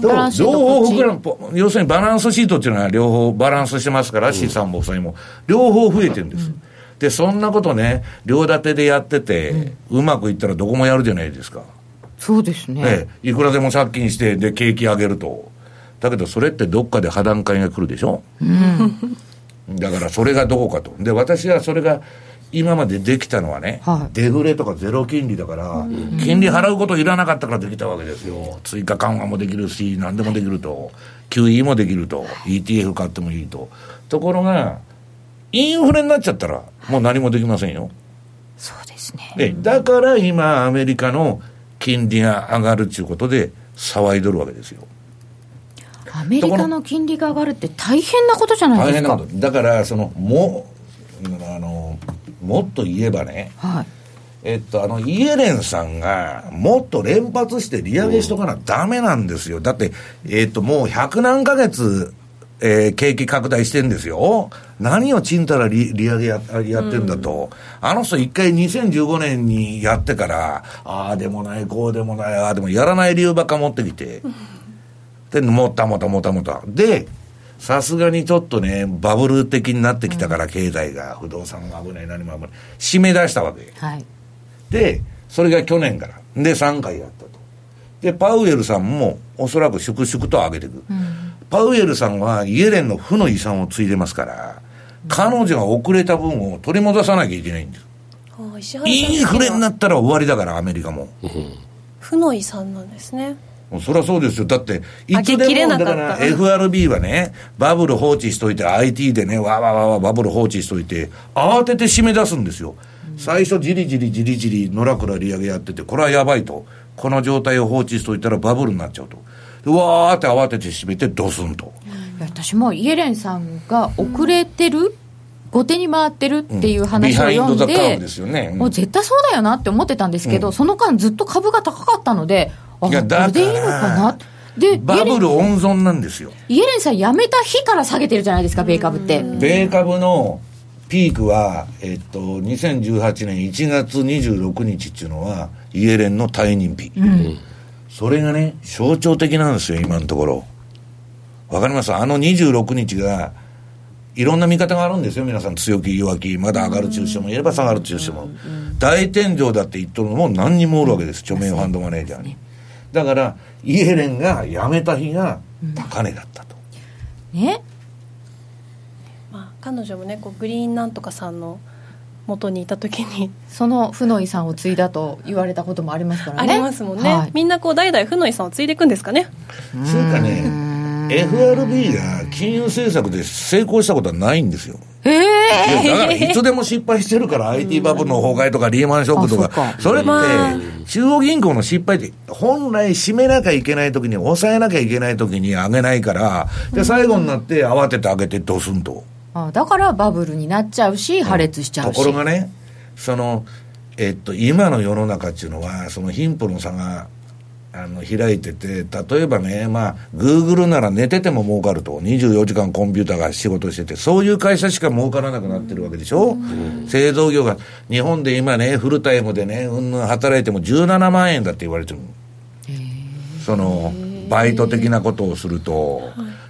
[0.00, 5.14] でもバランスシー両方膨らむ、要するにバランスシートっていうのは両方バランスしてますから、資産も負債も、
[5.46, 6.52] 両方増えてるんです。
[6.98, 11.62] で、そんなことね、両立てでやってて、うまくいったらどこもやるじゃないですか。
[12.18, 15.50] そうですね、ええ、いくらでも借金して、で、景気上げると。
[16.00, 18.22] だけど、それってどっかで破談会が来るでしょ、
[19.68, 20.94] だから、それがどこかと。
[20.98, 22.02] で、私はそれが、
[22.52, 25.86] 今までできたのはね、はいデフレとかゼロ金利だから、
[26.22, 28.60] 金利払うこといらなかったからできたわけですよ。
[28.62, 30.92] 追加緩和もできるし、何でもできると。
[31.30, 32.24] QE もできると。
[32.44, 33.68] ETF 買ってもいいと。
[34.08, 34.78] ところが、
[35.52, 37.90] インフレになっちゃったら、もう何もできませんよ。
[38.56, 41.40] そうですねで、だから今、アメリカの
[41.78, 44.86] 金利が上がるということで、騒いどるわけですよ。
[46.12, 49.38] アメリカの金利が上がるって大変なことじゃない大ですか変なこと。
[49.38, 50.66] だから、その、も、
[51.42, 51.98] あの、
[52.42, 53.86] もっと言えばね、はい
[54.48, 59.60] えっと、あの、イエレンさんが、もっと連発して利上げしとかなダメなんですよ。
[59.60, 59.90] だって、
[60.28, 62.14] えっと、もう百何ヶ月、
[62.60, 64.50] えー景気拡大してんですよ。
[64.80, 67.50] 何をちんたら利利上げややってんだと。
[67.80, 74.22] あの人一回2015年にやってから、ああでもない、こうでもない、ああでもやらない理由ばっか持ってきて。
[75.30, 76.62] で、もたもたもたもた。
[76.66, 77.06] で、
[77.58, 82.50] さすがにちょっとね、バブル的になってきたから、経済が、不動産が危ない、何も危ない。
[82.78, 83.72] 締め出したわけ。
[83.78, 84.04] はい
[84.70, 86.20] で、それが去年から。
[86.34, 87.30] で、3回やったと。
[88.00, 90.82] で、パウエルさんも、おそらく粛々と上げていく。
[91.50, 94.62] パウエルさんは、イエレンの負の遺産を継いでますから、
[95.08, 97.86] 彼女が遅れた分を取り戻さなきゃいけないんです。
[98.38, 101.08] あ石原さんインフレになったら終わりだから、アメリカも。
[102.00, 103.36] 負の遺産なんですね
[103.76, 104.46] もうそりゃそうですよ。
[104.46, 112.74] だって、いつでも、だから FRB はね、バブル放置しといて、IT でね、わーわーわーわーバブル放置しといて、慌てて締め出すんですよ。
[113.18, 116.64] 最初、じりじりじりじり、野良倉利上げやってて、これはやばいと。
[116.96, 119.18] この状態を放置しといたらバブルになっちゃうと。
[119.64, 121.72] でわーって慌てて締めて、ドスンと。
[121.84, 124.96] いや私もイエレンさんが遅れてる、
[125.50, 128.50] 後手に回ってるっていう話を読んでカーブですよね。
[128.52, 134.18] うんもう絶対そうだよなって思ってたんですけど、その間ずっと株が高かったのであこいやだかられでいいのかな？
[134.56, 136.32] でバブル温存なんですよ。
[136.48, 140.40] イエレンさん辞めた日から下げてるじゃないですか米株って米株の
[140.88, 146.92] ピークは、えっと、2018年1月26日っていうのは、イエレンの退任日。
[147.90, 150.44] それがね、象徴的なんですよ、今のところ。
[151.48, 151.92] わかります？
[151.92, 153.32] あの26日が、
[154.14, 155.56] いろんな見方があるんですよ、皆さん。
[155.56, 158.28] 強気、弱気、まだ上がる中小もいれば下がる中小も。
[158.78, 162.36] 大天井だって言っとるのも何人もおるわけです、著名ファンドマネージャーに。
[162.96, 165.40] だから、イエレンが辞めた日が
[165.74, 166.56] 高値だったと。
[167.34, 167.60] ね。
[169.30, 171.60] まあ、彼女もねこうグリーンなんとかさんの
[172.26, 173.30] 元にいた時に。
[173.50, 176.54] その負の遺産を継いだと言われたこともありますからね。
[176.54, 177.30] ありますもんね、はい。
[177.34, 179.28] みんなこう代々負の遺産を継いでいくんですかね。
[179.84, 184.78] つうかね FRB が金融政策で成功したことはないんですよ。
[185.04, 185.35] ええ
[185.82, 190.54] いやだからいつでも失敗してるから、IT バブルの崩壊とかリーマンショックとあか、そそれってまあ、
[190.86, 199.04] 中央銀行の失敗って、本来締めなきゃいけないときに、抑えなきゃいけないときに上げないから、で、最後になって慌てて上げてどうすんと。
[199.34, 202.50] あだからバブルになっちゃうし破裂しちゃとうし、ころがね、
[202.96, 203.44] その、
[203.98, 207.08] えっと、今の世の中っていうのは、その貧富の差が、
[207.76, 212.00] あの、開いてて、例えばね、まあ、グーグルなら寝てても儲かると。
[212.00, 216.38] 24時間コンピューターが仕事してて、そういう会社しか儲からなくなってるわけでしょ、
[216.88, 217.58] 製造業が、
[217.90, 222.00] 日本で今ね、フルタイムでね、うん働いても17万円だって言われてる。
[223.44, 223.92] その、
[224.30, 226.02] バイト的なことをすると。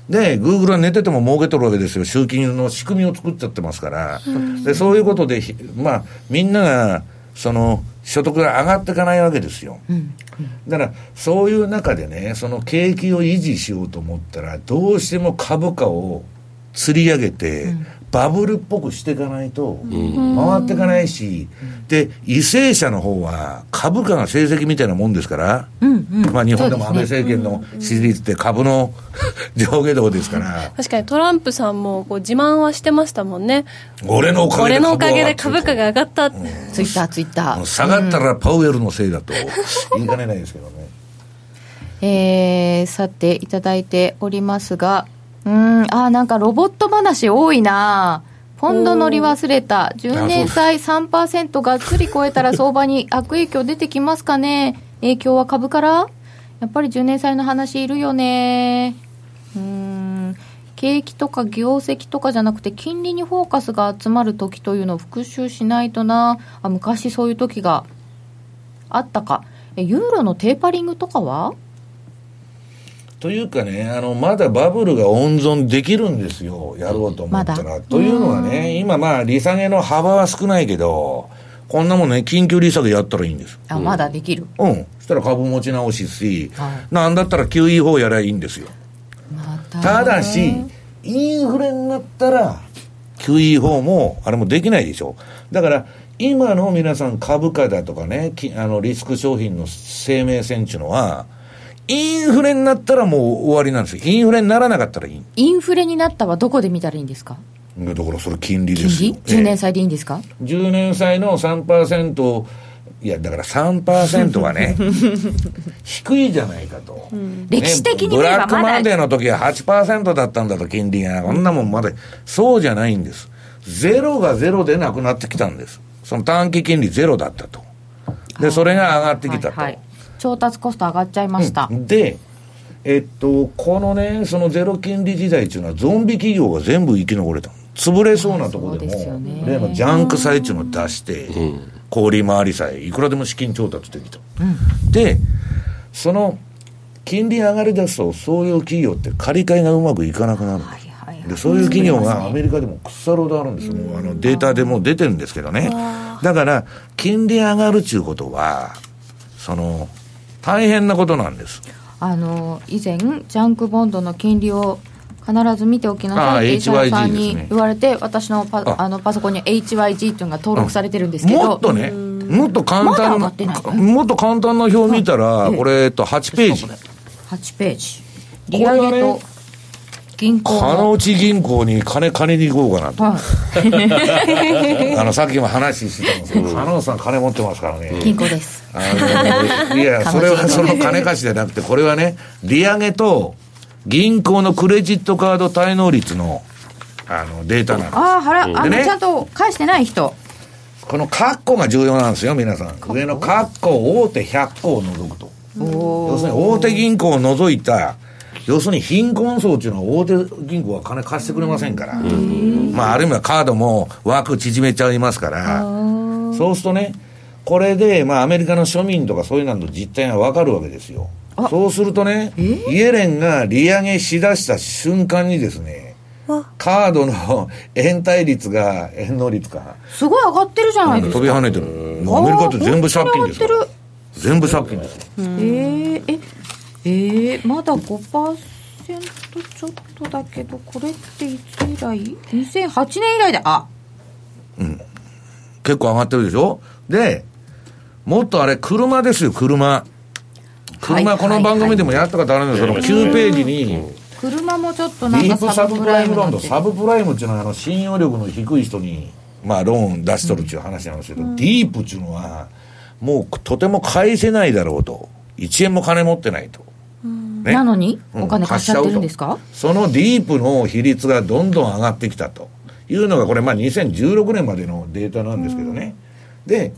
[0.09, 2.05] で、グーグルは寝てても儲けとるわけですよ。
[2.05, 4.21] 集金の仕組みを作っちゃってますから。
[4.65, 7.03] で、そういうことで、ひまあ、みんなが、
[7.35, 9.81] その、所得が上がっていかないわけですよ。
[10.69, 16.25] だから、そういう中でね、その景気を維持しようと思ったら、どうしても株価を
[16.73, 17.75] 釣り上げて、
[18.13, 21.49] バブルっぽくしていかないと、回っていかないし、
[21.89, 25.69] で、為政者の方は、株価が成績みたいなもんですから、
[26.33, 28.93] まあ日本でも安倍政権の支持率って株の
[29.57, 33.65] 上下動ですから、確かにトランプさんもこう自慢はしてましたもんね。
[34.07, 36.37] 俺のおかげで俺のおかげで株株価が上がった、ツ
[36.83, 37.65] イッターツイッター。
[37.65, 39.33] 下がったらパウエルのせいだと
[39.97, 40.73] 言いかねないですけどね。
[42.03, 45.07] えー、さていただいておりますが
[45.47, 45.83] うーん。
[45.95, 48.23] あーなんかロボット話多いな。
[48.59, 49.93] ポンド乗り忘れた。
[49.97, 54.79] 10年債3%がっつり超えたら 相場に悪影響出てきますかね。
[55.01, 56.07] 影響は株から？
[56.61, 58.95] やっぱり10年債の話いるよね。
[59.55, 60.37] うーん。
[60.75, 66.39] 景気とか業績とかじゃなくて金利にフォーカスが集まる時というのを復習しないとな。
[66.63, 67.85] あ昔そういう時が
[68.91, 69.43] あったか。
[69.77, 71.53] えユーロのテーパリングとかは？
[73.27, 77.65] というかね、あの、まだバブルが温存できるんですよ、やろうと思ったら。
[77.65, 81.29] まだというのはね、今まあ、利下げの幅は少ないけど、
[81.67, 83.59] こんなもんね、緊急利下げやったらいいんです。
[83.67, 84.47] あ、まだできる？
[84.61, 84.87] うん。
[85.01, 88.69] そしたら株持ち直しし、はいなんだったら QE 法やりゃいいんですよ。
[89.35, 90.55] またただし、
[91.03, 92.61] インフレになったら、
[93.19, 95.17] QE 法も、あれもできないでしょ。
[95.51, 95.87] だから、
[96.21, 101.27] 今の皆さん株価だとかね、きあのリスク商品の生命線っていうのは、
[101.89, 104.03] インフレになったらもう終わりなんですよ。
[104.05, 105.23] インフレにならなかったらいい。
[105.37, 107.37] インフレになったはどこで見たらいいんですか？
[107.79, 108.95] だからそれ金利で金利？
[108.95, 109.15] すよ。
[109.27, 112.45] ?10 年え債でいいんですか、え10年債の3%、
[113.03, 114.75] いや、だから3%はね、
[115.85, 117.09] 低いじゃないかと。
[117.51, 121.23] 歴史的に見ブラックマンデーの時は8%だったんだと、金利が。
[121.23, 121.91] こんなもんまだ、
[122.25, 123.29] そうじゃないんです。
[123.63, 125.81] ゼロがゼロでなくなってきたんです。
[126.03, 127.61] その短期金利ゼロだったと。
[128.41, 129.61] で、それが上がってきたと。
[129.61, 129.79] はいはい
[130.19, 131.69] 調達コスト上がっちゃいました。
[131.71, 132.19] で、
[132.85, 137.55] えっと、このね、そのゼロ金利時代っていうのは、ゾンビ企業が全部生き残れたの。
[137.75, 139.41] 潰れそうなところでそうですよね。
[139.43, 141.29] も、例のジャンク債っていうのを出して、
[141.91, 144.19] 氷回りさえ、いくらでも資金調達できた。
[144.91, 145.19] で、
[145.93, 146.39] その、
[147.05, 150.59] 金利上がり出すと、そういう企業って借り換えがうまくいかなくなる。
[150.59, 150.69] んです。
[150.69, 151.29] はいはいはい。
[151.29, 155.71] でそういう企業がアメリカでも腐るほどあるんですうあのデータでもう出てるんですけどね、
[156.23, 156.65] だから、
[156.97, 158.75] 金利上がるっていうことは、
[159.39, 159.89] その
[160.47, 161.61] 大変なことなんです。
[161.99, 164.79] あの以前、ジャンクボンドの金利を
[165.27, 167.47] 必ず見ておきなさいってあ石原さんにね。
[167.51, 176.67] 言われて、私のパああのパソコンに HYG っていうのが登録されてるんですけど、もっとね、もっと簡単ながってない、もっと簡単な表見たら、これ、えっと、8ページ。
[176.67, 178.03] 8ページ、
[178.51, 179.21] 利上げと
[180.17, 183.03] 銀行金の、内銀行に金借りに行こうかなと。
[183.05, 183.17] はい
[184.99, 187.93] あの、さっきも話してたんですけど、金内さん金持ってますからね。
[188.03, 188.65] 銀行です。
[188.73, 193.35] あのいや、 それはその金貸しじゃなくて、これはね、利上げと
[193.87, 196.43] 銀行のクレジットカード滞納率の
[197.09, 197.97] あのデータなんです。
[197.97, 200.13] ああ、腹、あの、でねちゃんと返してない人。
[200.83, 202.75] このカッコが重要なんですよ、皆さん。
[202.89, 205.31] 上のカッコ、大手100個を除くと。
[205.59, 207.97] 要するに大手銀行を除いた、
[208.47, 210.15] 要するに貧困層っていうのは大手
[210.47, 211.95] 銀行は金貸してくれませんから。
[211.97, 215.63] まあ、ある意味はカードも枠縮めちゃいますから。
[216.37, 216.93] そうするとね、
[217.45, 221.09] これで、まあ、アメリカの庶民とかそういうのの実態がわかるわけですよ。
[221.51, 225.97] そうするとね、イエレンが利上げしだした瞬間にですね、
[226.59, 231.19] カードの 円対率が、円能率か、すごい上がってるじゃないですか。
[231.19, 231.67] 飛び跳ねてる。
[232.09, 233.75] アメリカって全部借金ですよ本当に上がって。
[234.17, 235.03] 全部借金ですよ。
[235.19, 236.19] えー、え、
[236.89, 238.37] えー、まだ5%
[238.87, 243.41] ちょっとだけど、これっていつ以来 ?2008 年以来だ。
[243.45, 243.67] あ、
[245.65, 246.61] 結構上がってるでしょ？
[246.89, 247.25] で、
[248.05, 249.85] もっとあれ、車ですよ、車。
[250.81, 253.83] 車、この番組でもやったことあるんですけど、9ページに、
[254.21, 259.11] 車もちょっとなんディープかサブプライムローンとサブプライムっていうのはあの信用力の低い人に、
[259.45, 262.49] まあ、ローン出しとるっていう話なんですけど、ディープっていうのは
[263.01, 265.09] もうとても返せないだろうと。
[265.39, 266.65] 1円も金持ってないと、
[267.47, 267.55] ね。
[267.55, 268.23] なのにうん。
[268.25, 272.51] お金貸しちゃってるんですか、そのディープの比率がどんどん上がってきたと。
[272.89, 275.97] いうのがこれまあ2016年までのデータなんですけどね、
[276.47, 276.73] で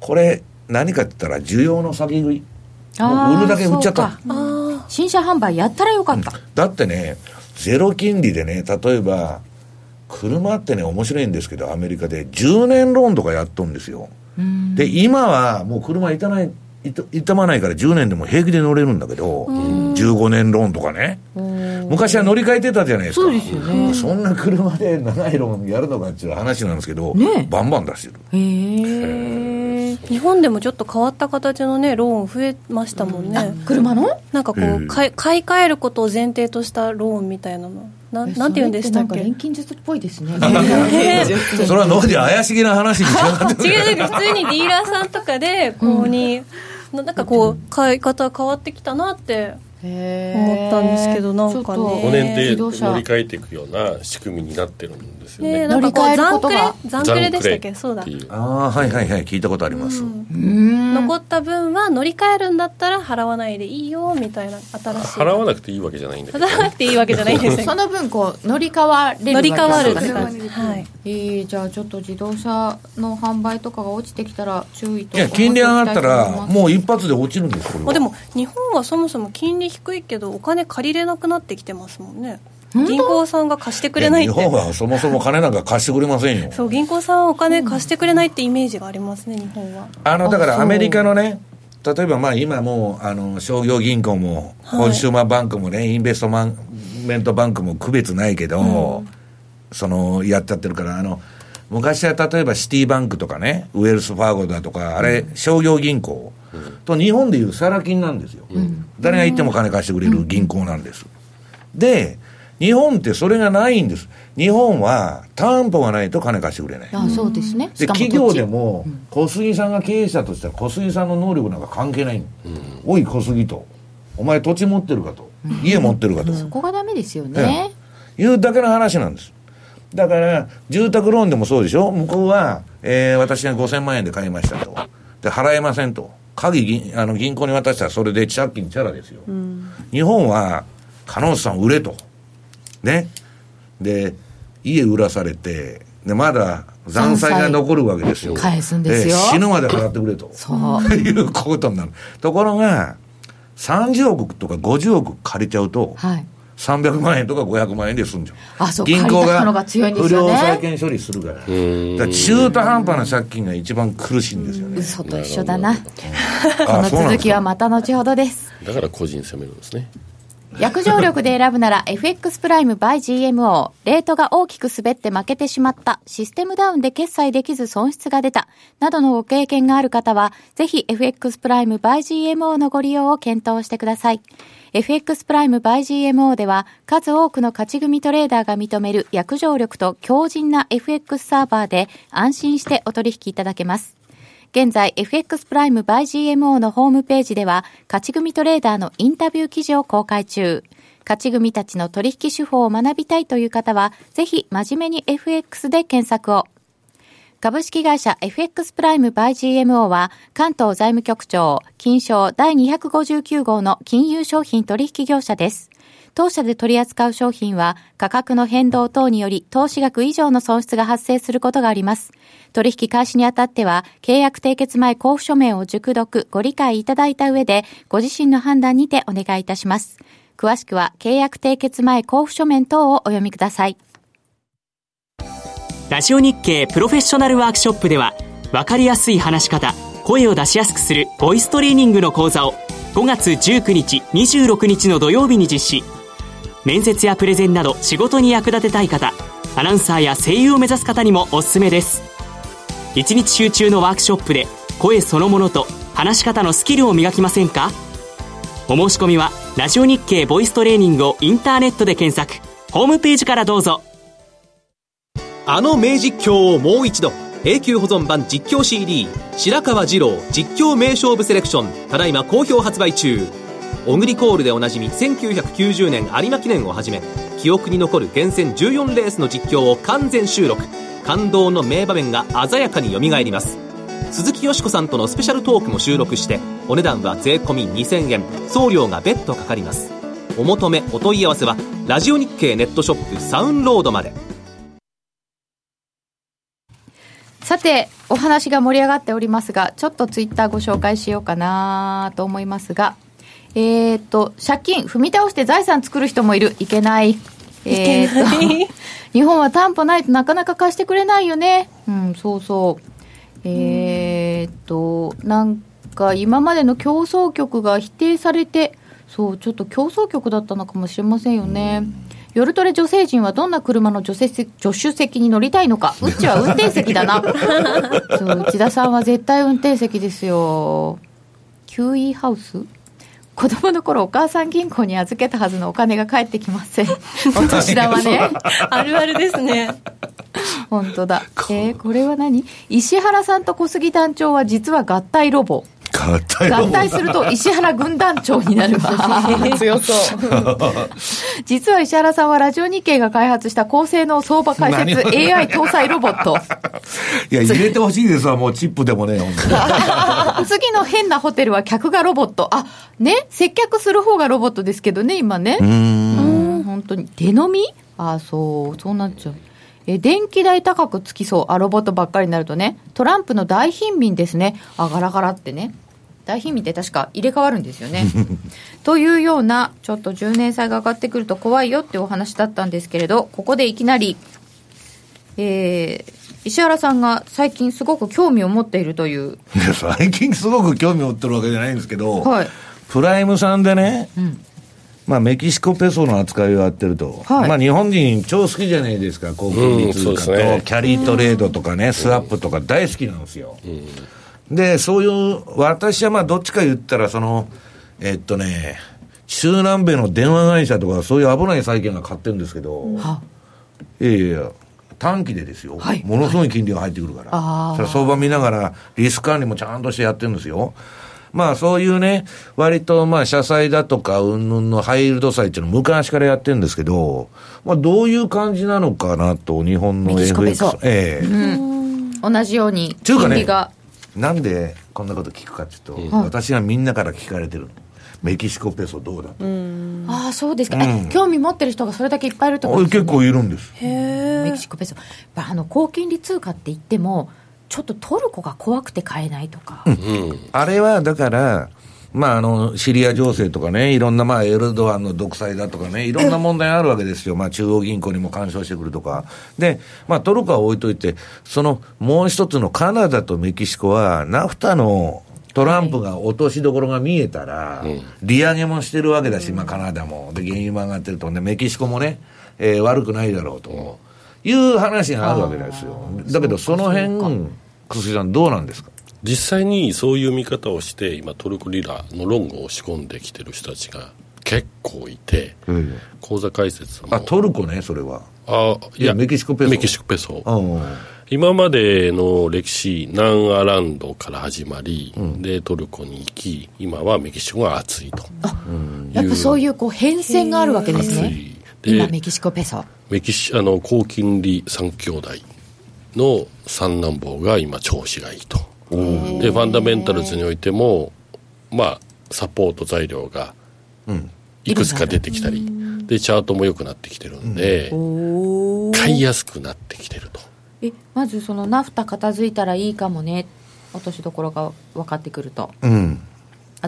[0.00, 2.42] これ何かって言ったら需要の先食い。
[2.98, 4.18] もう売るだけ売っちゃった。
[4.88, 7.16] 新車販売やったらよかった、だってね、
[7.54, 9.40] ゼロ金利でね、例えば、
[10.08, 12.26] 車ってね、面白いんですけど、アメリカで。
[12.26, 14.08] 10年ローンとかやっとんですよ。
[14.74, 16.50] で、今はもう車いたない、
[16.82, 21.18] いた傷まないから10年でも平気で乗れるんだけど、15年ローンとかね。
[21.90, 23.26] 昔は乗り換えてたじゃないですか。
[23.26, 23.94] そね。
[23.94, 27.46] そんな車で長いローンやるのかっていう話なんですけど、ね。
[27.50, 28.14] バンバン出してる。
[28.32, 34.20] へえ日本でもちょっと変わった形のねローン増えましたもんね、車の？
[34.32, 34.68] なんかこええ。
[34.84, 37.90] う買い買い替えることを前提としたローンみたいなの。
[38.12, 39.16] ななんて言うんでしたっけ？
[39.20, 40.32] 錬金術っぽいですね。
[41.66, 46.42] それは脳で怪しげな話に 違うなんか普通にディーラーさんとかで購入、な
[46.92, 51.64] なんかこう買い方変わってきたなって思ったんですけどなんかね。
[51.64, 55.52] ちょっと5年で乗り換えていくような仕組みになってるんですよね。
[55.60, 56.74] ねなんかこう乗り換える残クレことが。
[56.86, 57.74] 残クレでしたっけ？
[57.74, 58.04] そうだ。
[58.28, 60.02] ああ、はいはいはい、聞いたことあります。
[60.02, 60.94] うん。
[60.94, 64.80] 残った分は乗り換えるんだったら払わないでいいよみたいな新しい。
[65.20, 67.64] 払わなくていいわけじゃないんだけど払わなくていいわけじゃないんですよ。
[67.70, 70.86] その分こう乗り換われる乗り換わるわけですって感じはい。
[71.04, 77.84] えー、じゃあちょっと自動車の販売とかが落ちてきたら注意といや、金利上がったら、うもう一発で落ちるんです、これは。
[77.86, 82.40] まあ、でも日本はそもそも金利低いけどお金借りれなくなってきてますもんね
[82.74, 84.38] 銀行さんが貸してくれないって。
[84.38, 86.52] や日本はそもそも金なんか貸してくれませんよ。
[86.52, 89.88] そう銀行さんはお金貸してくれないってイメージがありますね日本は。
[90.04, 91.40] あの、だからアメリカのね、
[91.84, 99.02] 例えばまあ今もう、あの、商業銀行も、 consumer bank もね、 investment bank も区別ないけど、
[99.72, 101.20] その、やっちゃってるから、あの、
[101.70, 106.32] 昔は例えばシティバンクとかね、ウェルズファーゴだとか、あれ、商業銀行。
[106.84, 108.44] と日本でいうサラ金なんですよ。
[108.98, 111.06] 誰が行っても金貸してくれる銀行なんです。
[111.74, 112.18] で、
[112.60, 114.08] 日本ってそれがないんです。
[114.36, 116.88] 日本は担保がないと金貸してくれない。
[116.92, 117.70] あそうですね。
[117.76, 122.26] で企業でも、小杉さんが経営者としては小杉さんの能力なんか関係ないの、
[122.84, 123.66] おい小杉と。
[124.18, 125.30] お前土地持ってるかと、
[125.64, 127.70] 家持ってるかと、そこがダメですよね、
[128.18, 129.32] いうだけの話なんです。
[129.94, 131.90] だから住宅ローンでもそうでしょ。
[131.90, 134.74] 向こうは、えー私が5000万円で買いましたと。
[135.22, 136.10] で払えませんと。
[136.36, 139.20] 鍵銀あの銀行に渡したらそれで借金チャラですよ、
[139.90, 140.64] 日本は
[141.06, 141.94] 加納さん売れと
[142.82, 143.08] ね。
[143.80, 144.14] で
[144.62, 148.34] 家売らされてでまだ残債が残るわけですよ。
[148.34, 149.16] 返すんですよ。
[149.16, 150.30] 死ぬまで払ってくれと。
[150.32, 150.82] そう。
[150.94, 151.92] いうことになる。
[152.20, 152.96] ところが
[153.56, 156.26] 30億とか50億借りちゃうと、はい。
[156.56, 158.36] 300万円とか500万円で済んじゃう。
[158.58, 161.34] あそう銀行がが強いんで不良債権処理するから。
[161.34, 164.78] だから中途半端な借金が一番苦しいんですよね。
[164.78, 165.74] 嘘と一緒だな。
[165.76, 167.02] こあのそうなんですか。
[167.04, 168.52] 続きはまた後ほどです。
[168.64, 169.88] だから個人責めるんですね
[170.58, 173.70] 約定力で選ぶなら FX プライム by GMO。
[173.84, 176.00] レートが大きく滑って負けてしまった。
[176.06, 178.48] システムダウンで決済できず損失が出た。
[178.80, 184.20] などのご経験がある方は、ぜひ FX プライム by GMO のご利用を検討してください。
[184.72, 193.99] FX プライム by GMO では、数多くの勝ち組トレーダーが認める約定力と強靭な FX サーバーで安心してお取引いただけます。
[194.52, 196.02] 現在 FX プライム by
[196.34, 200.64] GMO のホームページでは勝ち組トレーダーのインタビュー記事を公開中。
[201.04, 206.48] 勝ち組たちの取引手法を学びたいという方はぜひ真面目に FX で検索を。
[207.38, 209.30] 株式会社 FX プライム by
[209.62, 215.70] GMO は関東財務局長金賞第259号の金融商品取引業者です。
[216.14, 222.12] 当社で取り扱う商品は価格の変動等により投資額以上の損失が発生することがあります。
[222.52, 229.98] 取引開始にあたっては契約締結前交付書面を熟読ご理解いただいた上でご自身の判断にてお願いいたします。
[230.36, 233.76] 詳しくは契約締結前交付書面等をお読みください。
[235.90, 238.14] ラジオ日経プロフェッショナルワークショップでは
[238.52, 242.54] 分かりやすい話し方声を出しやすくするボイストレーニングの講座を
[242.94, 245.99] 5月19日26日の土曜日に実施
[246.64, 249.12] 面接やプレゼンなど仕事に役立てたい方
[249.56, 252.02] アナウンサーや声優を目指す方にもおすすめです。
[252.94, 254.46] 1日集中のワークショップで
[254.78, 257.70] 声そのものと話し方のスキルを磨きませんか？
[258.68, 262.46] お申し込みはラジオ日経ボイストレーニングをインターネットで検索。
[262.72, 263.82] ホームページからどうぞ。
[265.46, 273.26] あの名実況をもう一度永久保存版実況 CD 白川二郎実況名勝負セレクションただいま好評発売中。
[273.90, 277.02] オグリコールでおなじみ1990年有馬記念をはじめ
[277.38, 280.62] 記憶に残る厳選14レースの実況を完全収録。
[281.04, 283.58] 感動の名場面が鮮やかによみがえります。
[284.12, 286.38] 鈴木よしこさんとのスペシャルトークも収録して
[286.68, 288.22] お値段は税込2000円。
[288.48, 289.90] 送料が別途かかります。
[290.38, 291.56] お求めお問い合わせは
[291.88, 294.12] ラジオ日経ネットショップサウンロードまで。
[297.40, 302.94] さて、お話が盛り上がっておりますが、ちょっとツイッターご紹介しようかなと思いますが、
[303.54, 306.54] えっ、と、借金、踏み倒して財産作る人もいる。
[306.58, 307.18] いけない。
[307.64, 308.14] えっ、と、
[309.12, 311.68] 日本は担保ないとなかなか貸してくれないよね。
[311.88, 312.90] うん、そうそう。
[313.44, 315.62] えっ、と、なん
[315.94, 318.78] か今までの競争局が否定されて、
[319.08, 321.82] そう、ちょっと競争局だったのかもしれませんよね。
[322.32, 325.96] 夜トレ女性陣はどんな車の助手席助手席に乗りたいのか。
[326.00, 327.20] うちは運転席だな。
[328.16, 331.00] そう、内田さんは絶対運転席ですよ。
[331.66, 332.64] キューイーハウス？
[333.40, 336.86] 子供の頃お母さん銀行に預けたはずのお金が返ってきません。
[336.90, 338.20] お年玉ね。
[338.68, 339.70] あるあるですね。
[340.68, 341.22] 本当だ。
[341.48, 342.44] えー、これは何？
[342.68, 345.64] 石原さんと小杉団長は実は合体ロボ。
[345.92, 349.58] 合体合体すると石原軍団長になるわ。
[349.58, 349.96] 強そう。
[351.44, 356.36] 実は石原さんはラジオ日経が開発した高性能相場解説 AI 搭載ロボット。
[357.30, 359.20] いや、入れてほしいですわ、もうチップでもね、
[360.46, 362.48] 次の変なホテルは客がロボット。
[362.52, 362.66] あ、
[362.98, 365.58] ね、接客する方がロボットですけどね、今ね。
[365.60, 367.08] うん、本当に。
[367.16, 367.64] 出飲み？
[367.98, 369.34] あ、そう、そうなっちゃう。
[369.92, 371.52] え電気代高くつきそう。
[371.52, 372.78] あ、ロボットばっかりになるとね。
[372.94, 374.54] トランプの大貧民ですね。
[374.76, 375.74] あ、ガラガラってね。
[376.26, 378.06] 大貧民って確か入れ替わるんですよね。
[378.84, 384.16] というような、ちょっと10年債が上がってくると怖いよってお話だったんですけれど、ここでいきなり、
[385.36, 386.12] えー、
[386.44, 389.38] 石原さんが最近すごく興味を持っているという。
[389.74, 392.48] 最近すごく興味を持ってるわけじゃないんですけど、はい。
[392.90, 394.38] プライムさんでね、ん
[395.10, 397.48] まあ、メキシコペソの扱いをやってると、はい。
[397.48, 400.32] まあ、日本人超好きじゃないですか、航空利通貨と。
[400.60, 403.58] キャリートレードとかね、スワップとか大好きなんですよ。
[404.52, 407.48] で、そういう、私はまあ、どっちか言ったら、その、
[407.98, 408.76] えっとね、
[409.26, 412.86] 中南米の電話会社とか、そういう危ない債券が買ってるんですけど、
[414.00, 414.52] いやいやいや、
[415.00, 416.04] 短期でですよ、はい。
[416.06, 420.72] ものすごい金利が入ってくるから、相場見ながら、リスク管理もちゃんとしてやってるんですよ。
[421.32, 422.24] まあそういうね、
[422.56, 427.28] 割とまあ社債だとか、うんぬんのハイルド債っていうの昔からやってるんですけど、
[427.64, 430.78] まあどういう感じなのかなと、日本の FX ソ。
[430.82, 431.70] ええ
[432.22, 433.46] 同じように、ちゅうかね。
[434.16, 437.70] なんでこんなこと聞くかっていうと、私はみんなから聞かれてるの。
[438.22, 439.44] メキシコペソどうだと。
[440.08, 443.72] ああ、そうですか、うんえ興味持ってる人がそれだけいっぱいいるってことですね結構いるんです。
[443.80, 444.94] メキシコペソ。
[445.34, 447.30] あの、高金利通貨って言っても、
[447.70, 449.84] ちょっとトルコが怖くて買えないとか。
[450.52, 451.70] あれはだから、
[452.12, 457.36] まあ、あの、シリア情勢とかね、いろんな、まあ、エルドアンの独裁だとかね、いろんな問題あるわけですよ。
[457.36, 459.24] まあ、中央銀行にも干渉してくるとか。
[459.56, 461.14] で、まあ、トルコは置いといて、
[461.44, 465.22] その、もう一つのカナダとメキシコは、ナフタの
[465.54, 467.84] トランプが落としどころが見えたら、
[468.24, 470.32] 利上げもしてるわけだし、まあ、カナダも。
[470.34, 471.30] で、原油も上がってると。
[471.30, 472.18] で、メキシコもね、
[472.58, 474.00] えー悪くないだろうと。
[474.44, 476.08] いう話があるわけですよ。
[476.30, 477.18] だけど、その辺、
[477.88, 478.90] 楠井さんどうなんですか？
[479.22, 484.12] 実際にそういう見方をして今トルコリラのロングを仕込んできてる人たちが
[484.44, 485.56] 結構いて、
[486.22, 488.22] 口座開設もあ、トルコね、それは。
[488.46, 490.82] あいやメキシコペソメキシコペソうん。
[491.32, 498.24] 今までの歴史南アランドから始まり、でトルコに行き今はメキシコが熱いと
[499.12, 501.52] やっぱそういうこう変遷があるわけですね。
[501.84, 502.84] 今、でメキシコペソ。
[503.10, 505.30] メキシあの高金利3兄弟
[506.16, 508.58] の三男坊が今調子がいいと。
[508.90, 511.12] でファンダメンタルズにおいても
[511.70, 512.00] まあ
[512.30, 513.54] サポート材料が
[514.64, 515.80] いくつか出てきたり。
[516.06, 517.90] でチャートも良くなってきてるんで、
[518.98, 520.40] 買いやすくなってきてると。
[520.82, 523.46] え、まずそのナフタ片付いたらいいかもね。
[523.92, 525.70] 落としどころが分かってくると。
[525.82, 526.20] うん。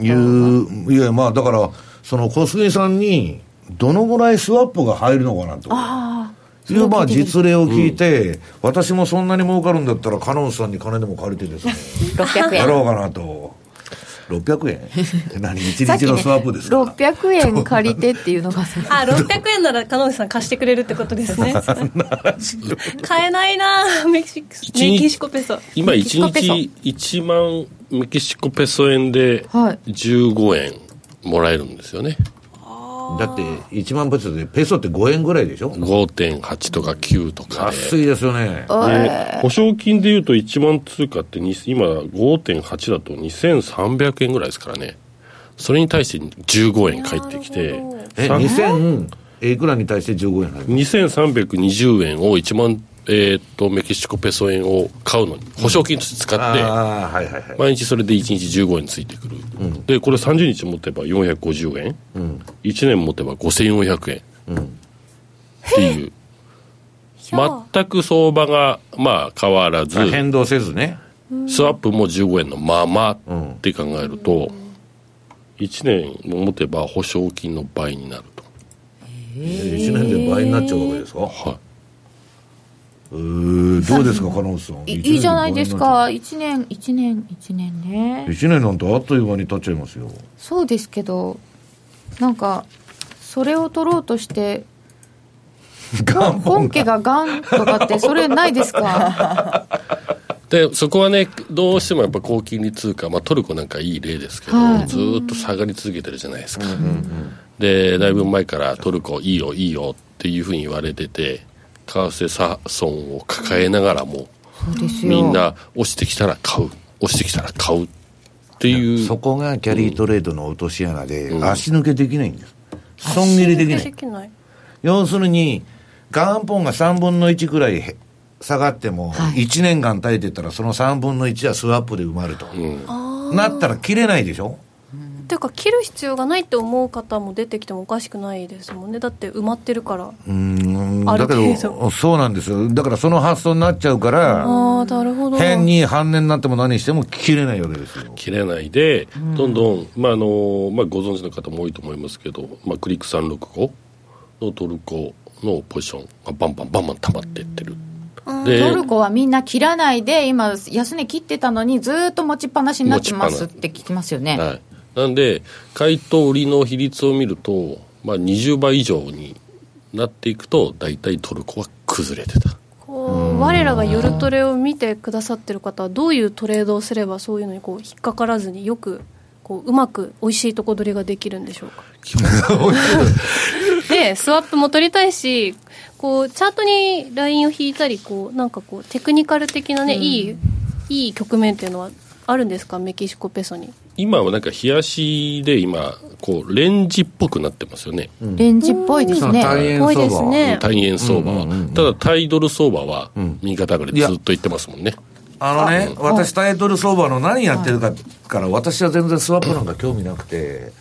[0.00, 1.70] いう、いや、まあ、だから、
[2.02, 3.40] その小杉さんに、
[3.78, 5.68] どのぐらいスワップが入るのかなと。
[5.72, 6.72] ああ。
[6.72, 11.72] いう、まあ、実例を聞いて、私もそんなに儲かるんだったら、カノンさんに金でも借りてですね、
[12.16, 12.60] 600円。
[12.60, 13.62] やろうかなと。
[14.28, 14.70] 600
[15.34, 15.42] 円？
[15.42, 21.52] 何一日のスワップですか、600円借りてっていうのがさあ、600円なら、彼女さん貸してくれるってことですね。
[23.02, 25.58] 買えないなメキシメキシコペソ。
[25.74, 30.74] 今1メキシコペソ日1万メキシコペソ円ではい15円
[31.24, 32.16] もらえるんですよね、
[33.18, 37.76] だって1万ペソでペソって5円ぐらいでしょ？5.8とか9とかで。
[37.76, 38.66] 安いですよね。
[38.68, 44.96] で保証金でいうと1万通貨ってに今5.8だと2300円ぐらいですからね。
[45.56, 47.80] それに対して15円返ってきて。
[48.16, 49.08] えさ2000
[49.42, 57.42] いくらに対して15円入る2320円を1万、えーっとメキシコペソ円を買うのに保証金として使って、ああはいはいはい。
[57.58, 59.36] 毎日それで1日15円ついてくる、
[59.86, 61.96] でこれ30日持てば450円、
[62.62, 64.22] 1年持てば5400円、
[64.56, 64.68] っ
[65.74, 66.12] ていう。
[67.72, 70.98] 全く相場がまあ変わらず変動せずね。
[71.48, 73.18] スワップも15円のままっ
[73.62, 74.52] て考えると、
[75.58, 78.44] 1年持てば保証金の倍になると。
[79.34, 81.20] 1年で倍になっちゃうわけですか？
[81.20, 81.56] はい
[83.12, 84.76] えーどうですか金本さん。
[84.88, 86.04] いいいじゃないですか。
[86.04, 90.10] 1年1年1年ね1年なんてあっという間に経っちゃいますよ。
[90.38, 91.38] そうですけど
[92.20, 92.64] なんか
[93.20, 94.64] それを取ろうとして
[96.06, 99.66] 元本家がガンとかってそれないですか？
[100.48, 104.86] でそこはねどうしてもやっぱ高金利通貨、まあ、トルコなんかいい例ですけど、はい。
[104.86, 106.66] ずーっと下がり続けてるじゃないですか、
[107.58, 111.46] でだいぶ前からトルコいいよいいよっていうふうに言われてて
[111.86, 114.28] 為替差損を抱えながらも
[115.02, 116.70] みんな押してきたら買う。
[117.00, 117.88] 押してきたら買うっ
[118.58, 119.04] ていう。
[119.04, 122.54] そこがキャリートレードの落とし穴で、足抜けできないんです。
[122.96, 124.30] 損切りできなでいきない。
[124.82, 125.64] 要するに
[126.12, 127.96] 元本が3分の1くらいへ
[128.40, 129.44] 下がっても、はい。
[129.44, 132.46] 1年間耐えてたらその3分の1はスワップで埋まると、
[133.34, 134.58] なったら切れないでしょ？
[134.71, 134.71] っ
[135.22, 138.98] ていうか切る必要がないって思う方も出てきてもおかしくないですもんね。
[138.98, 140.06] だって埋まってるから。
[140.06, 141.08] うーん。
[141.08, 142.68] あるだけ程どそうなんですよ。
[142.68, 145.36] だからその発想になっちゃうからああなるほど。
[145.36, 148.12] 変に半値になっても何しても切れないわけですよ。
[148.14, 153.70] 切れないで、どんどん、まああのまあ、ご存知の方も多いと思いますけど、まあ、クリック365
[154.40, 157.76] のトルコのポジションがバンバンバンバン溜まっていってる、
[158.44, 164.38] でトルコはみんな切らないで今安値切ってたのにずーっと持ちっぱなしになってますって聞きますよね。
[164.38, 164.60] はい、
[164.94, 165.42] なんで
[165.74, 169.36] 買いと売りの比率を見ると、まあ、20倍以上に
[169.94, 172.56] なっていくと大体トルコは崩れてた。
[172.80, 179.00] こう我らが夜トレを見てくださってる方はどういうトレードをすればそういうのにこう引っかからずによく
[179.42, 181.82] こううまく美味しいとこ取りができるんでしょうか？
[183.88, 185.54] でスワップも取りたいし
[185.98, 190.36] こうチャートにラインを引いたりこうなんかこうテクニカル的なね、いい
[190.88, 191.90] いい局面っていうのは
[192.26, 192.78] あるんですか？
[192.78, 199.42] メキシコペソに今はなんか冷やしで今こうレンジっぽくなってますよね、レンジっぽいですね。
[199.42, 200.30] 大円多い相場は。
[200.32, 203.10] ですね対円相場は、ただ対ドル相場は
[203.42, 204.94] 右肩上がりでずっと言ってますもんね、
[205.40, 207.92] あのね、私タイトル相場の何やってるか
[208.28, 210.72] から、私は全然スワップなんか興味なくて、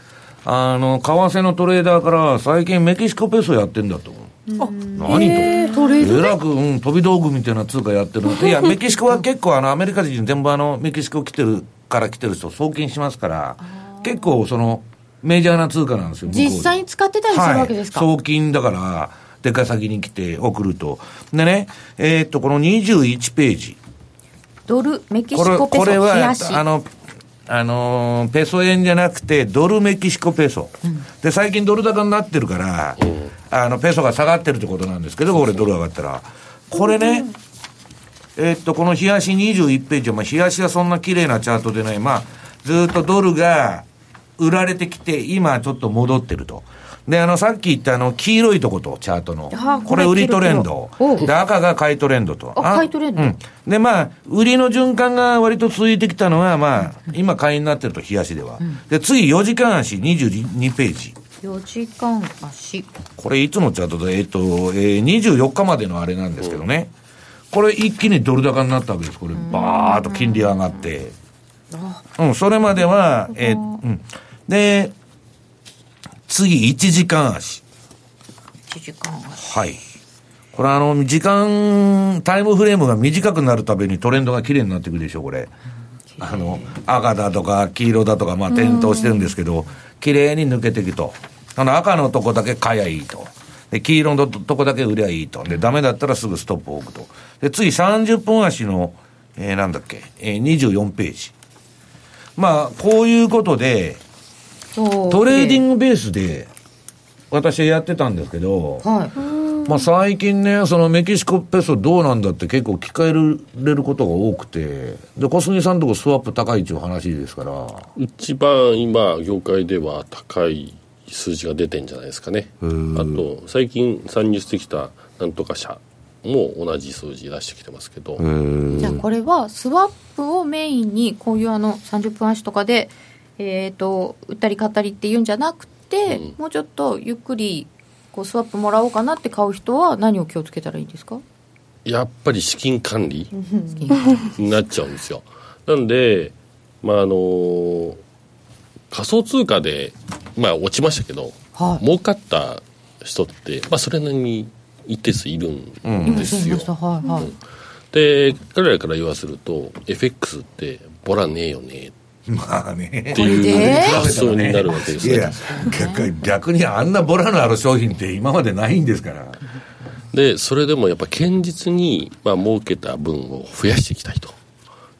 [0.45, 4.11] あの、為替のトレーダーから最近メキシコペソやってんだと。
[4.47, 5.89] 何と？
[5.89, 13.57] えらく、うん、飛び道具みたいな通貨やってるのいや、メキシコは結構あの、アメリカ人全部あの、メキシコ来てるから来てる人送金しますから、
[14.03, 14.83] 結構その、
[15.21, 16.31] メジャーな通貨なんですよ。
[16.31, 19.11] 実際に使ってたりするわけですか、はい、送金だから、
[19.41, 20.99] 出稼ぎに来て送ると。
[21.33, 21.67] でね、
[21.97, 23.77] えーっと、この21ページ。
[24.67, 26.83] ドルメキシコペソ冷これはあの、
[27.47, 30.69] あのーペソ円じゃなくて、ドルメキシコペソ。
[31.21, 32.97] で、最近ドル高になってるから、
[33.49, 36.21] あの、ペソが下がってるってことなんですけど、これドル上がったら。
[36.69, 37.25] これね、
[38.37, 41.99] えーっと、この冷やし21ページは、まあ、冷やしはそんな綺麗なチャートでない。
[41.99, 42.23] まあ、
[42.63, 43.83] ずーっとドルが
[44.37, 46.63] 売られてきて、今ちょっと戻ってると。
[47.07, 49.81] で、あの、さっき言ったあの、黄色いとこと、チャートのあ。
[49.83, 50.89] これ売りトレンド
[51.25, 52.53] で、赤が買いトレンドと。
[52.55, 53.37] あ買いトレンドうん。
[53.67, 58.59] で、まあ、売りの循環が割と続いてきたのは、まあ、今買いになってると、冷やしでは。
[58.89, 61.13] で、次、4時間足22ページ。
[61.41, 62.85] 4時間足
[63.17, 64.11] これいつのチャートだ？
[64.11, 66.91] えっ、と、えー、24日までのあれなんですけどね。
[67.51, 69.17] これ一気にドル高になったわけです。
[69.17, 71.11] これ、バーっと金利上がって。
[72.19, 74.01] うん、それまでは、えーうん。
[74.47, 74.91] で、
[76.31, 77.61] 次、1時間足。
[78.69, 79.75] 1時間足はい。
[80.53, 85.49] これあの、時間、タイムフレームが短くなるたびにトレンドが綺麗になっていくでしょ、これ。
[86.19, 89.65] あの、赤だとか黄色だとか、まあ点灯してるんですけど、
[89.99, 91.13] 綺麗に抜けていくと。
[91.57, 93.27] あの、赤のとこだけ買やいいと。
[93.69, 95.43] で、黄色のとこだけ売りゃいいと。
[95.43, 97.07] で、ダメだったらすぐストップを置くと。
[97.41, 98.93] で、次30分足の、
[99.35, 101.33] えー、なんだっけ、えー、24ページ。
[102.37, 103.97] まあ、こういうことで、
[104.75, 106.47] トレーディングベースで、
[107.29, 109.69] 私はやってたんですけど、はい。
[109.69, 113.13] まあ、最近ね、そのメキシコペソどうなんだって結構聞かれ
[113.73, 117.67] ることが多くて、で、小杉さんとこスワップ高いっていう話ですから、
[117.97, 120.73] 一番今業界では高い
[121.07, 122.49] 数字が出てんじゃないですかね。
[122.61, 125.77] あと最近参入してきたなんとか社
[126.23, 128.17] も同じ数字出してきてますけど。
[128.79, 132.89] じゃあこれはスワップをメインにこういうあの30分足とかで、
[133.41, 136.35] えー、と売ったり買ったりっていうんじゃなくて、うん。
[136.37, 137.67] もうちょっとゆっくり
[138.11, 141.19] こうスワップもらおうかなって買う人は何を気をつけたらいいですか？
[141.83, 143.27] やっぱり資金管理
[144.37, 145.23] になっちゃうんですよ。
[145.65, 146.31] なんで
[146.83, 147.95] まああの
[148.89, 149.93] 仮想通貨で
[150.37, 151.85] まあ落ちましたけど、はい。
[151.85, 152.61] 儲かった
[153.03, 154.47] 人って、まあ、それなりに
[154.85, 157.31] 一定数いるんですよ、はいはい、
[157.91, 161.91] で彼らから言わせると FX ってボラねえよね
[162.27, 163.11] まあね。
[163.11, 165.31] っていうで発想になるわけですね いや
[165.79, 169.25] 逆逆にあんなボラのある商品って今までないんですから。
[170.13, 174.33] でそれでもやっぱ堅実に、まあ儲けた分を増やしていきたいと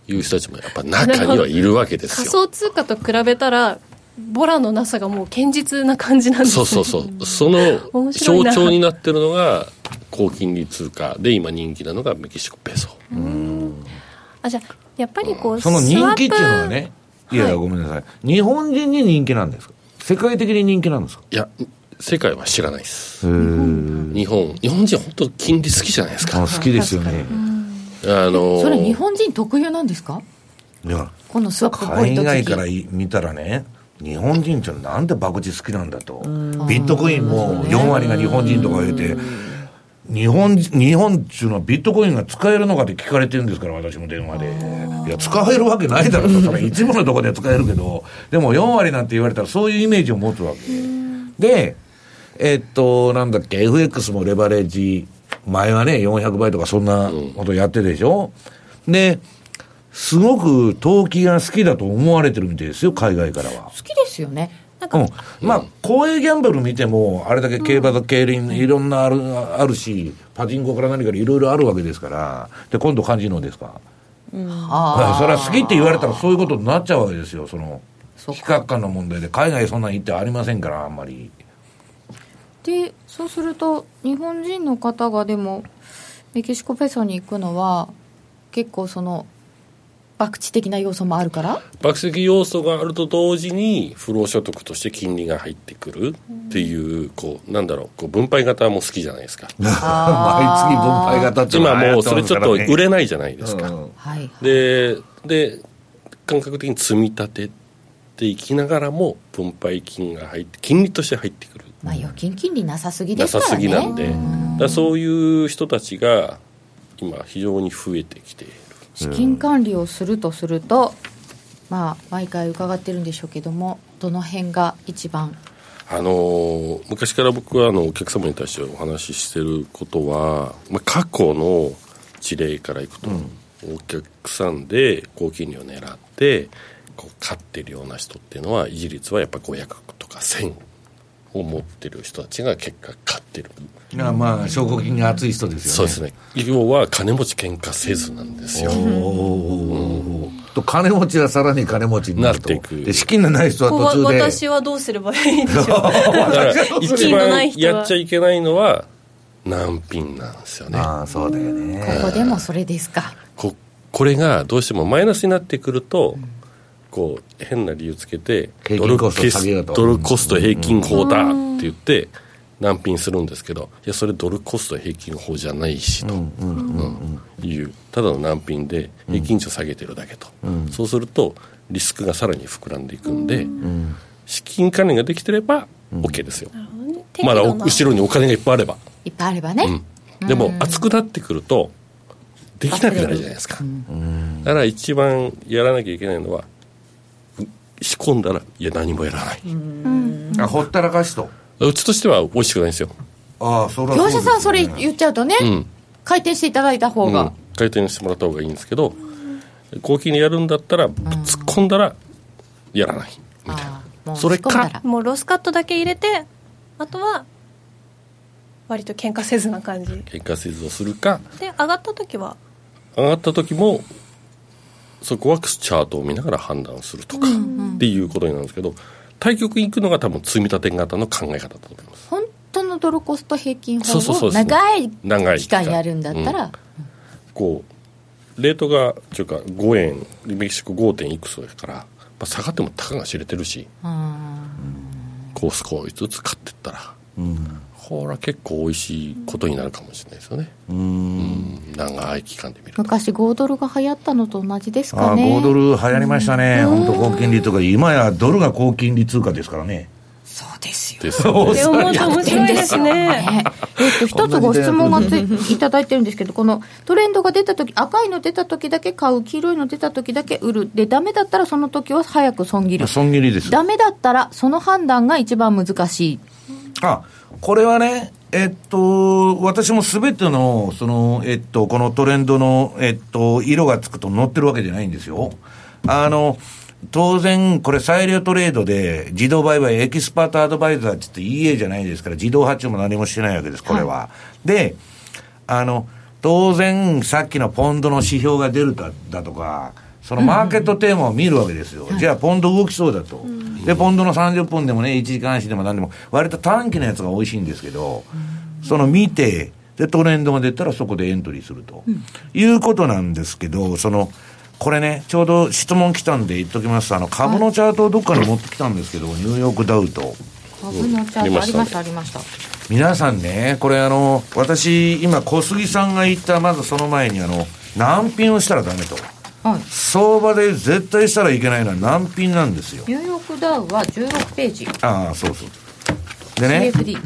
[0.07, 3.77] いう人たちもやっぱ中にはいるわけです仮よ想通貨と比べたら
[4.17, 6.65] ボラのなさがもう堅実な感じなんですね。
[6.65, 7.25] そうそうそう。
[7.25, 9.67] その象徴になってるのが
[10.09, 12.89] 高金利通貨で今人気なのがメキシコペソ。
[14.41, 16.91] あじゃあやっぱりこうその人気っていうのはね
[17.31, 18.03] いやいやごめんなさい。
[18.23, 19.73] 日本人に人気なんですか？
[19.99, 21.23] 世界的に人気なんですか？
[21.31, 21.47] いや
[21.99, 23.25] 世界は知らないです。
[23.27, 26.43] 日本日本人は本当金利好きじゃないですか。
[26.43, 27.25] あ好きですよね。
[28.05, 30.21] あのそれ日本人特有なんですか？
[30.83, 33.63] いやこのスワップ海外からい見たらね
[34.01, 36.21] 日本人ってなんで博打好きなんだと。
[36.67, 39.15] ビットコインも4割が日本人とか言うて
[40.13, 44.45] 日本日本っていうのはビットコインが使えるのかって聞かれてるんですから私も電話で。
[45.07, 46.27] いや使えるわけないだろ。
[46.27, 48.03] とそれ一部のところでは使えるけど。
[48.29, 50.59] でも4割なんて言われたらそういうイメージを持つわけ。
[51.39, 51.75] で
[52.37, 55.07] えっとなんだっけ FX もレバレッジ
[55.47, 58.31] 前はね400倍とかそんなことやってるでしょ、
[58.87, 59.19] で
[59.91, 63.63] すごく投機が好きだと思われてるみたいですよ海外からは。
[63.65, 64.60] 好きですよね
[64.93, 69.21] うん、まあ、公営ギャンブル見ても、あれだけ競馬と競輪、いろんなある
[69.59, 73.79] あるし、パチンコから何からいろいろあるわけですから、で、今度、カジノですか？
[74.33, 77.81] あそれは好きって言われたら、そういうことになっちゃうわけですよ、その、
[78.17, 81.29] 非核感の問題で、海外そんなん行ってありませんから、あんまり。
[82.63, 85.63] でそうすると日本人の方がでも
[86.35, 87.89] メキシコペソに行くのは
[88.51, 89.25] 結構その
[90.21, 91.61] 博打的な要素もあるから？
[91.81, 96.15] 爆石要素があると同時に不労所得として金利が入ってくる
[96.49, 99.47] っていうこうなんだろうこう分配型も好きじゃないですか。
[99.57, 99.79] 毎月分
[101.05, 104.29] 配型って今はもうそれちょっと売れれないじゃないですか、はい。
[104.43, 105.59] でで
[106.27, 107.49] 感覚的に積み立て
[108.17, 111.65] ていきながらも分配金が入って金利として入ってくる。
[111.83, 113.65] まあ預金金利なさすぎでなさすからね。
[113.65, 114.17] すぎなんで、だか
[114.65, 116.37] らそういう人たちが
[116.99, 118.45] 今非常に増えてきて。
[118.45, 118.53] いる
[118.93, 120.93] 資金管理をするとすると、
[121.69, 125.35] まあ毎回伺ってるんでしょうけどもどの辺が一番？
[125.89, 131.71] あのー昔から僕はあのお客様に対してお話ししてることは、まあ、過去の
[132.21, 133.09] 事例からいくと、
[133.63, 136.49] お客さんで高金利を狙って
[136.95, 139.67] こう買ってるような人っていうのは維持率はやっぱ500
[139.97, 140.53] とか1000
[141.33, 143.51] を持ってる人たちが結果買ってる、
[143.99, 145.89] あまあ、証拠金が厚い人ですよね。
[145.89, 146.13] そうですね。
[146.45, 148.71] 要は金持ち喧嘩せずなんですよ。
[150.53, 152.49] と金持ちはさらに金持ちになると。
[152.49, 152.85] なっていく。
[152.85, 154.21] で資金のない人はここは途中で。
[154.21, 156.35] 私はどうすればいいんでしょうだか。
[156.35, 156.51] ら
[156.81, 158.85] 一資金のない番人はやっちゃいけないのは
[159.45, 160.77] 難品なんですよね。
[160.77, 161.83] ああそうだよね。
[162.01, 163.13] ここでもそれですか。
[163.35, 163.55] こ
[163.91, 166.19] これがどうしてもマイナスになってくると、こ
[166.97, 169.11] う変な理由つけてドルコ
[170.17, 172.09] スト平均法だって言って
[172.59, 180.27] 難品するんですけどいやそれドルコスト平均法じゃないしと、うんいうただの難品で平均値を下げてるだけと、
[180.69, 181.33] そうすると
[181.71, 183.47] リスクがさらに膨らんでいくんで、
[184.27, 186.51] 資金管理ができてれば OK ですよ、
[187.23, 189.81] まだお後ろにお金がいっぱいあれば、いっぱいあればね、
[190.21, 190.27] うん。
[190.27, 191.71] でも熱くなってくると
[192.59, 193.57] できなくなるじゃないですか、
[194.43, 196.43] だから一番やらなきゃいけないのはう
[197.81, 199.41] 仕込んだらいや何もやらない、
[200.39, 201.29] あほったらかしと。
[201.59, 202.89] うちとしては美味しくないんですよ、
[203.39, 205.65] ああそれは業者さんそれ言っちゃうとね、うん。
[206.03, 207.21] 回転していただいた方が。
[207.21, 208.93] うん、回転してもらった方がいいんですけど
[209.81, 211.95] 高金利やるんだったら突っ込んだら
[212.73, 213.11] やらない。
[213.45, 213.65] みたい
[214.05, 216.25] な、それかもうロスカットだけ入れて
[216.77, 217.25] あとは
[218.67, 219.91] 割と喧嘩せずな感じ。
[219.93, 221.19] 喧嘩せずをするか。
[221.39, 222.37] で上がった時は？
[222.95, 223.81] 上がった時も
[225.01, 228.73] そこはチャートを見ながら判断するとかっていうことになるんですけど
[229.19, 232.07] 対局に行くのが多分積み立て型の考え方だと思います。
[232.09, 234.43] 本当のドルコスト平均法をそうそうそうそう。
[234.43, 236.51] 長い長い期間やるんだったら、
[237.33, 237.63] こ
[238.37, 240.93] うレートがというか5円メキシコ 5.
[240.93, 241.85] 点いくつですから、ま
[242.21, 244.37] あ、下がってもたかが知れてるしうん
[245.35, 246.93] ここう少しずつ買っていったら、
[247.91, 250.49] これは結構美味しいことになるかもしれないですよね。
[250.69, 251.73] うん。
[251.75, 252.83] 長い期間で見ると。
[252.83, 259.89] 昔5ドルが流行ったのと同じですああかね5ドル流行りましたね、本当高金利とか、今やドルが高金利通貨ですからね。
[260.23, 261.03] そうですよ。
[261.03, 261.33] ですよ
[261.91, 261.99] ね。
[261.99, 262.93] 面白いですね。
[262.93, 263.43] ね
[263.77, 272.87] えっと、一つご質問がついいただいてるんですけど、このトレンドが出たとき、赤いの出たときだけ買う、黄色いの出たときだけ売る、で、ダメだったらその時は早く損切る。
[272.87, 273.51] 損切りです。
[273.51, 276.19] ダメだったら、その判断が一番難しい。
[276.81, 277.03] あ、
[277.39, 285.31] これはね、えっと、私もすべての、その、えっと、このトレンドの、えっと、色がつくと載ってるわけじゃないんですよ。
[285.87, 286.37] あの、
[286.89, 294.09] 当然、これ、裁量トレードで、自動売買、 expert advisor って言って EA じゃないですから、自動発注も何もしてないわけです、これは。
[294.45, 294.75] で、
[295.45, 295.87] あの、
[296.21, 299.73] 当然、さっきのポンドの指標が出るだだとか、
[300.11, 301.87] そのマーケットテーマを見るわけですよ。
[301.97, 303.25] じゃあ、ポンド動きそうだと。
[303.65, 308.03] で、ポンドの30分でもね、1時間足でも何でも、割と短期のやつが美味しいんですけど、
[308.61, 311.85] その見て、で、トレンドが出たらそこでエントリーすると。
[312.33, 314.11] いうことなんですけど、その、
[314.59, 316.93] これね、ちょうど質問来たんで言っときます。
[316.93, 320.13] あの、株のチャートをどっかに持ってきたんですけど、ニューヨークダウと。
[320.61, 322.19] 株のチャートありました、ありました。
[322.69, 327.47] 皆さんね、これあの、私、今、小杉さんが言った、まずその前にあの、
[327.77, 328.97] 難品をしたらダメと。
[329.43, 329.61] はい。
[329.69, 332.83] 相場で絶対したらいけないのは難品なんですよ。
[332.87, 334.67] ニューヨークダウは16ページ。
[334.81, 335.49] ああ、そうそう。
[336.39, 336.97] でね、CFD。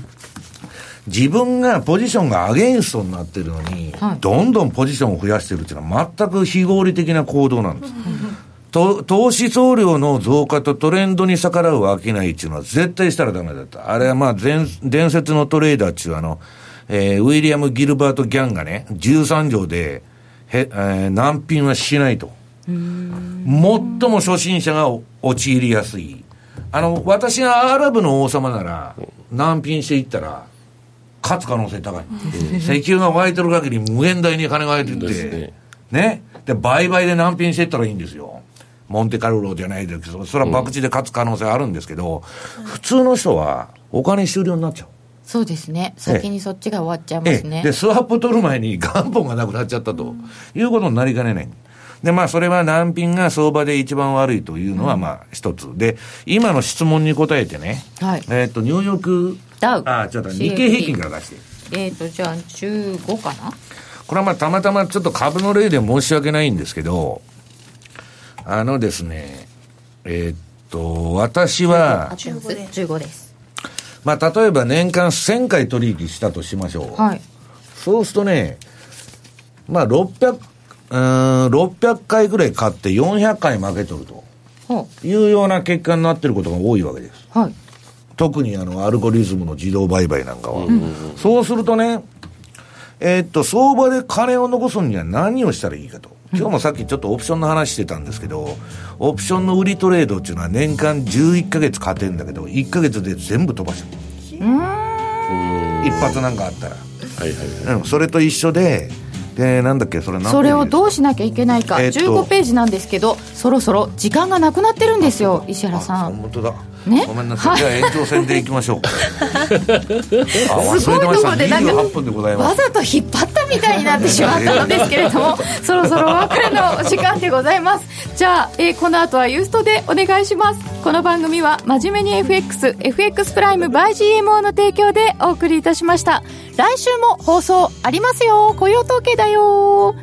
[1.07, 7.93] 自分がポジションがアゲインストになってるのに、はいどんどんポジションを増やしてるっていうのは全く非合理的な行動なんです。
[8.71, 13.91] と投資総量の増加とトレンドに逆らう商いっていうのは絶対したらダメだった。
[13.91, 16.39] あれはまあ伝伝説のトレーダーっていうあの、
[16.89, 20.01] えーウィリアム・ギルバート・ギャンがね、13条で、
[20.47, 22.31] へえー難品はしないと。
[22.67, 22.75] 最
[24.09, 24.89] も初心者が
[25.21, 26.23] 陥りやすい。
[26.71, 28.95] あの、私がアラブの王様なら、
[29.31, 30.45] 難品していったら、
[31.21, 32.05] 勝つ可能性高い。
[32.57, 35.53] 石油が湧いてる限り無限大に金が湧いてて、ね
[35.91, 36.23] ね。
[36.45, 38.41] で、売買で難品していったらいいんですよ。
[38.87, 42.23] モンテカルロじゃないですけど、それは博打で勝つ可能性あるんですけど、
[42.65, 44.87] 普通の人はお金終了になっちゃう。
[45.25, 45.93] そうですね。
[45.97, 47.59] 先にそっちが終わっちゃいまえすね。
[47.59, 50.15] えで、スワップ取る前に 元本がなくなっちゃったと、
[50.53, 51.49] いうことになりかねない。
[52.03, 55.67] で、まあ、それは難品が相場で一番悪いというのは、まあ、一つ。
[55.75, 55.97] で、
[56.27, 61.35] 今の質問に答えてね、はいえっ、と、ニューヨーク、ダウあ、ちょっと日経平均から出して。
[61.71, 63.51] えっ、と、じゃあ15かな？
[64.05, 67.23] これはまあ、たまたまちょっと株の例で申し訳ないんですけど、
[68.45, 69.47] あのですね、
[70.03, 73.24] えっ、と、私は合、ってます15です。
[74.05, 77.01] まあ、例えば年間1000回取引したとしましょう。
[77.01, 77.21] はい。
[77.75, 78.57] そうするとね、
[79.67, 84.23] まあ、600、うーん、600回ぐらい買って400回負けとると
[84.67, 87.27] ほいうような結果になってることが多いわけです。
[87.35, 87.39] う。
[87.39, 87.53] はい。
[88.15, 90.67] 特にあの、アルゴリズムの自動売買なんかは。
[91.17, 92.03] そうするとね、
[92.99, 96.14] えーっと、相場で金を残すには何をしたらいいかと。
[96.33, 98.57] 今日もさっきちょっとオプションの話してたんですけど、
[98.99, 105.87] オプションの売りトレードっていうのは年間11ヶ月勝てんだけど、1ヶ月で全部飛ばしちゃう。
[105.87, 106.75] 一発なんかあったら。
[106.75, 108.89] はいはいはいうん、それと一緒で、
[109.35, 116.15] で、なんだっけ、それ何それをどうししなきゃいけないか、えっと15ページなんですけど、そろそろ時間がなくなってるんですよ、石原さん。
[116.15, 116.53] 本当だ。
[116.87, 117.57] ねごめんなさい。
[117.57, 118.87] じゃあ延長戦でいきましょう。
[120.79, 121.15] すごい。
[121.15, 122.59] とこでなんか28分でございます。
[122.61, 127.85] わざと引っ張ったみたいになってしまったのですけれども、 そろそろお別れの時間でございます。
[128.15, 130.59] じゃあ、えーこの後はユーストでお願いします。
[130.83, 133.89] この番組は、真面目に FX、FX プライム by
[134.21, 136.23] GMO の提供でお送りいたしました。
[136.57, 138.55] 来週も放送ありますよ。
[138.57, 139.95] 雇用統計だよ。